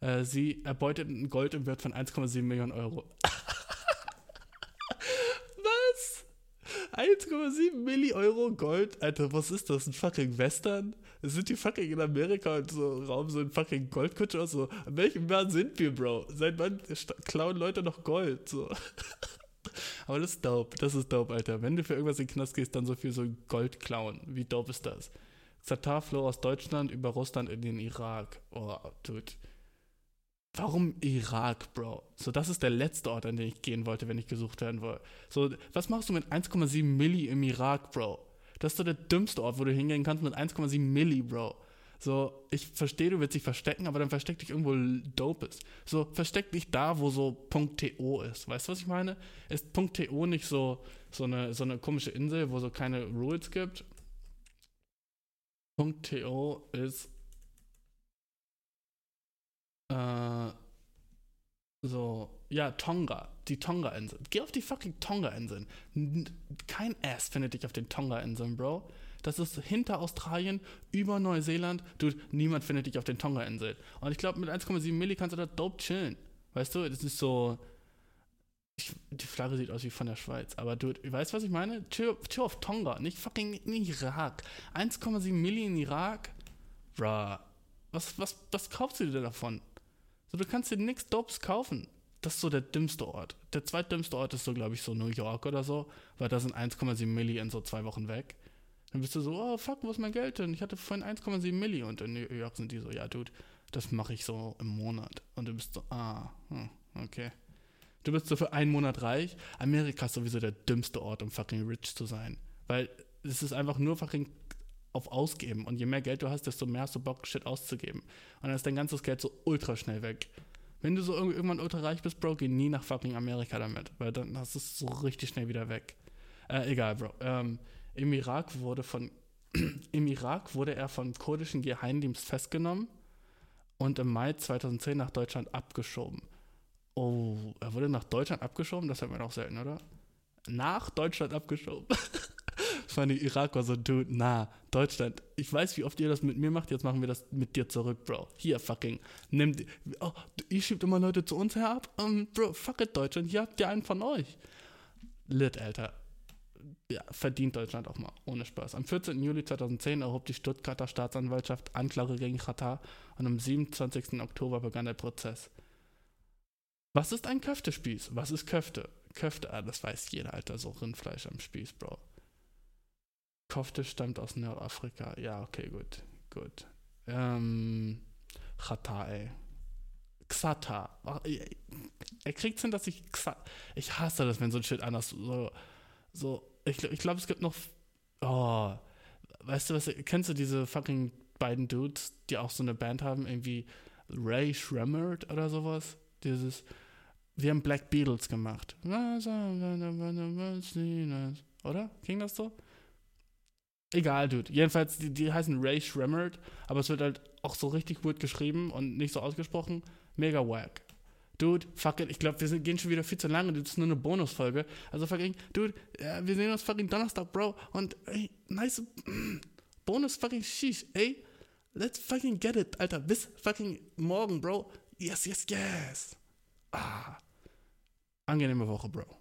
[0.00, 3.04] Äh, sie erbeuteten Gold im Wert von 1,7 Millionen Euro.
[7.16, 9.02] 1,7 Milli Euro Gold.
[9.02, 9.86] Alter, was ist das?
[9.86, 10.94] Ein fucking Western?
[11.22, 14.46] Sind die fucking in Amerika und so Raum so ein fucking Goldkutscher?
[14.46, 16.26] So, an welchem Jahr sind wir, Bro?
[16.34, 16.80] Seit wann
[17.24, 18.48] klauen Leute noch Gold?
[18.48, 18.68] So.
[20.06, 20.76] Aber das ist dope.
[20.78, 21.62] Das ist dope, Alter.
[21.62, 24.20] Wenn du für irgendwas in den Knast gehst, dann so viel so Gold klauen.
[24.26, 25.10] Wie dope ist das?
[25.62, 28.40] Zatar floh aus Deutschland über Russland in den Irak.
[28.50, 29.32] Oh, dude.
[30.54, 32.02] Warum Irak, Bro?
[32.16, 34.80] So, das ist der letzte Ort, an den ich gehen wollte, wenn ich gesucht werden
[34.80, 35.02] wollte.
[35.28, 38.18] So, was machst du mit 1,7 Milli im Irak, Bro?
[38.58, 41.54] Das ist so der dümmste Ort, wo du hingehen kannst mit 1,7 Milli, Bro.
[42.00, 44.74] So, ich verstehe, du willst dich verstecken, aber dann versteck dich irgendwo
[45.16, 45.58] Dopes.
[45.84, 48.48] So, versteck dich da, wo so .to ist.
[48.48, 49.16] Weißt du, was ich meine?
[49.48, 53.84] Ist .to nicht so, so, eine, so eine komische Insel, wo so keine Rules gibt?
[56.02, 57.10] .to ist
[59.88, 60.52] äh,
[61.82, 64.22] so, ja, Tonga, die Tonga-Inseln.
[64.30, 65.66] Geh auf die fucking Tonga-Inseln.
[66.66, 68.88] Kein Ass findet dich auf den Tonga-Inseln, Bro.
[69.22, 70.60] Das ist hinter Australien,
[70.92, 71.82] über Neuseeland.
[71.98, 73.76] Du, niemand findet dich auf den Tonga-Inseln.
[74.00, 76.16] Und ich glaube, mit 1,7 Milli kannst du da dope chillen.
[76.54, 77.58] Weißt du, das ist so.
[78.76, 81.88] Ich, die Flagge sieht aus wie von der Schweiz, aber du, weißt was ich meine?
[81.90, 84.44] Chill, chill auf Tonga, nicht fucking in Irak.
[84.74, 86.30] 1,7 Milli in Irak?
[86.94, 87.38] Bruh.
[87.90, 89.60] Was, was, was kaufst du dir davon?
[90.30, 91.88] So, du kannst dir nichts Dopes kaufen.
[92.20, 93.36] Das ist so der dümmste Ort.
[93.52, 95.88] Der zweitdümmste Ort ist so, glaube ich, so New York oder so,
[96.18, 98.34] weil da sind 1,7 Milli in so zwei Wochen weg.
[98.92, 100.52] Dann bist du so, oh fuck, wo ist mein Geld denn?
[100.52, 103.30] Ich hatte vorhin 1,7 Milli und in New York sind die so, ja, Dude,
[103.70, 105.22] das mache ich so im Monat.
[105.36, 107.30] Und du bist so, ah, hm, okay.
[108.04, 109.36] Du bist so für einen Monat reich.
[109.58, 112.38] Amerika ist sowieso der dümmste Ort, um fucking rich zu sein.
[112.66, 112.88] Weil
[113.22, 114.28] es ist einfach nur fucking
[114.92, 115.64] auf Ausgeben.
[115.64, 118.00] Und je mehr Geld du hast, desto mehr hast du Bock, Shit auszugeben.
[118.40, 120.28] Und dann ist dein ganzes Geld so ultra schnell weg.
[120.80, 123.90] Wenn du so irgendwann ultra reich bist, Bro, geh nie nach fucking Amerika damit.
[123.98, 125.96] Weil dann hast du es so richtig schnell wieder weg.
[126.48, 127.14] Äh, egal, Bro.
[127.20, 127.58] Ähm,
[127.94, 129.10] Im Irak wurde von
[129.92, 132.88] im Irak wurde er vom kurdischen Geheimdienst festgenommen
[133.78, 136.22] und im Mai 2010 nach Deutschland abgeschoben.
[136.94, 138.88] Oh, er wurde nach Deutschland abgeschoben?
[138.88, 139.78] Das hat man auch selten, oder?
[140.48, 141.86] Nach Deutschland abgeschoben.
[142.88, 146.50] Funny, Irak war so, dude, na, Deutschland, ich weiß, wie oft ihr das mit mir
[146.50, 148.28] macht, jetzt machen wir das mit dir zurück, Bro.
[148.36, 148.98] Hier, fucking,
[149.30, 149.54] nimm,
[150.00, 150.12] oh,
[150.48, 151.90] ihr schiebt immer Leute zu uns herab?
[152.00, 154.38] Um, Bro, fuck it, Deutschland, hier habt ihr einen von euch.
[155.26, 155.92] Lit, Alter.
[156.90, 158.74] Ja, verdient Deutschland auch mal, ohne Spaß.
[158.74, 159.22] Am 14.
[159.22, 162.80] Juli 2010 erhob die Stuttgarter Staatsanwaltschaft Anklage gegen Katar
[163.18, 164.22] und am 27.
[164.22, 165.50] Oktober begann der Prozess.
[166.94, 168.10] Was ist ein Köftespieß?
[168.14, 168.88] Was ist Köfte?
[169.12, 171.98] Köfte, ah, das weiß jeder, Alter, so Rindfleisch am Spieß, Bro.
[173.48, 175.18] Kofte stammt aus Nordafrika.
[175.18, 176.02] Ja, okay, gut.
[176.30, 176.66] Gut.
[177.06, 178.00] Ähm,
[178.58, 179.30] Chata, ey.
[180.28, 180.90] Xata.
[182.24, 183.42] Er kriegt's hin, dass ich Xata.
[183.74, 185.50] Ich hasse das, wenn so ein Shit anders so.
[186.12, 187.54] so ich ich glaube, es gibt noch.
[188.20, 188.74] Oh.
[189.40, 189.90] Weißt du was?
[190.04, 193.26] Kennst du diese fucking beiden Dudes, die auch so eine Band haben?
[193.26, 193.66] Irgendwie
[194.10, 195.96] Ray Shremmerd oder sowas?
[196.22, 196.64] Dieses.
[197.36, 198.76] Wir haben Black Beatles gemacht.
[201.62, 201.88] Oder?
[202.02, 202.52] Ging das so?
[203.92, 204.52] Egal, Dude.
[204.52, 208.70] Jedenfalls, die, die heißen Ray Shremmerd, aber es wird halt auch so richtig gut geschrieben
[208.70, 209.82] und nicht so ausgesprochen.
[210.16, 210.82] Mega wack.
[211.38, 213.52] Dude, fuck it, ich glaube, wir sind, gehen schon wieder viel zu lange.
[213.52, 214.66] Das ist nur eine Bonusfolge.
[214.90, 217.54] Also fucking, dude, wir sehen uns fucking Donnerstag, Bro.
[217.72, 218.82] Und ey, nice
[219.86, 221.24] Bonus fucking sheesh, ey.
[221.74, 222.98] Let's fucking get it, Alter.
[222.98, 224.70] Bis fucking morgen, Bro.
[224.98, 226.16] Yes, yes, yes.
[226.72, 227.18] Ah.
[228.26, 229.17] Angenehme Woche, Bro.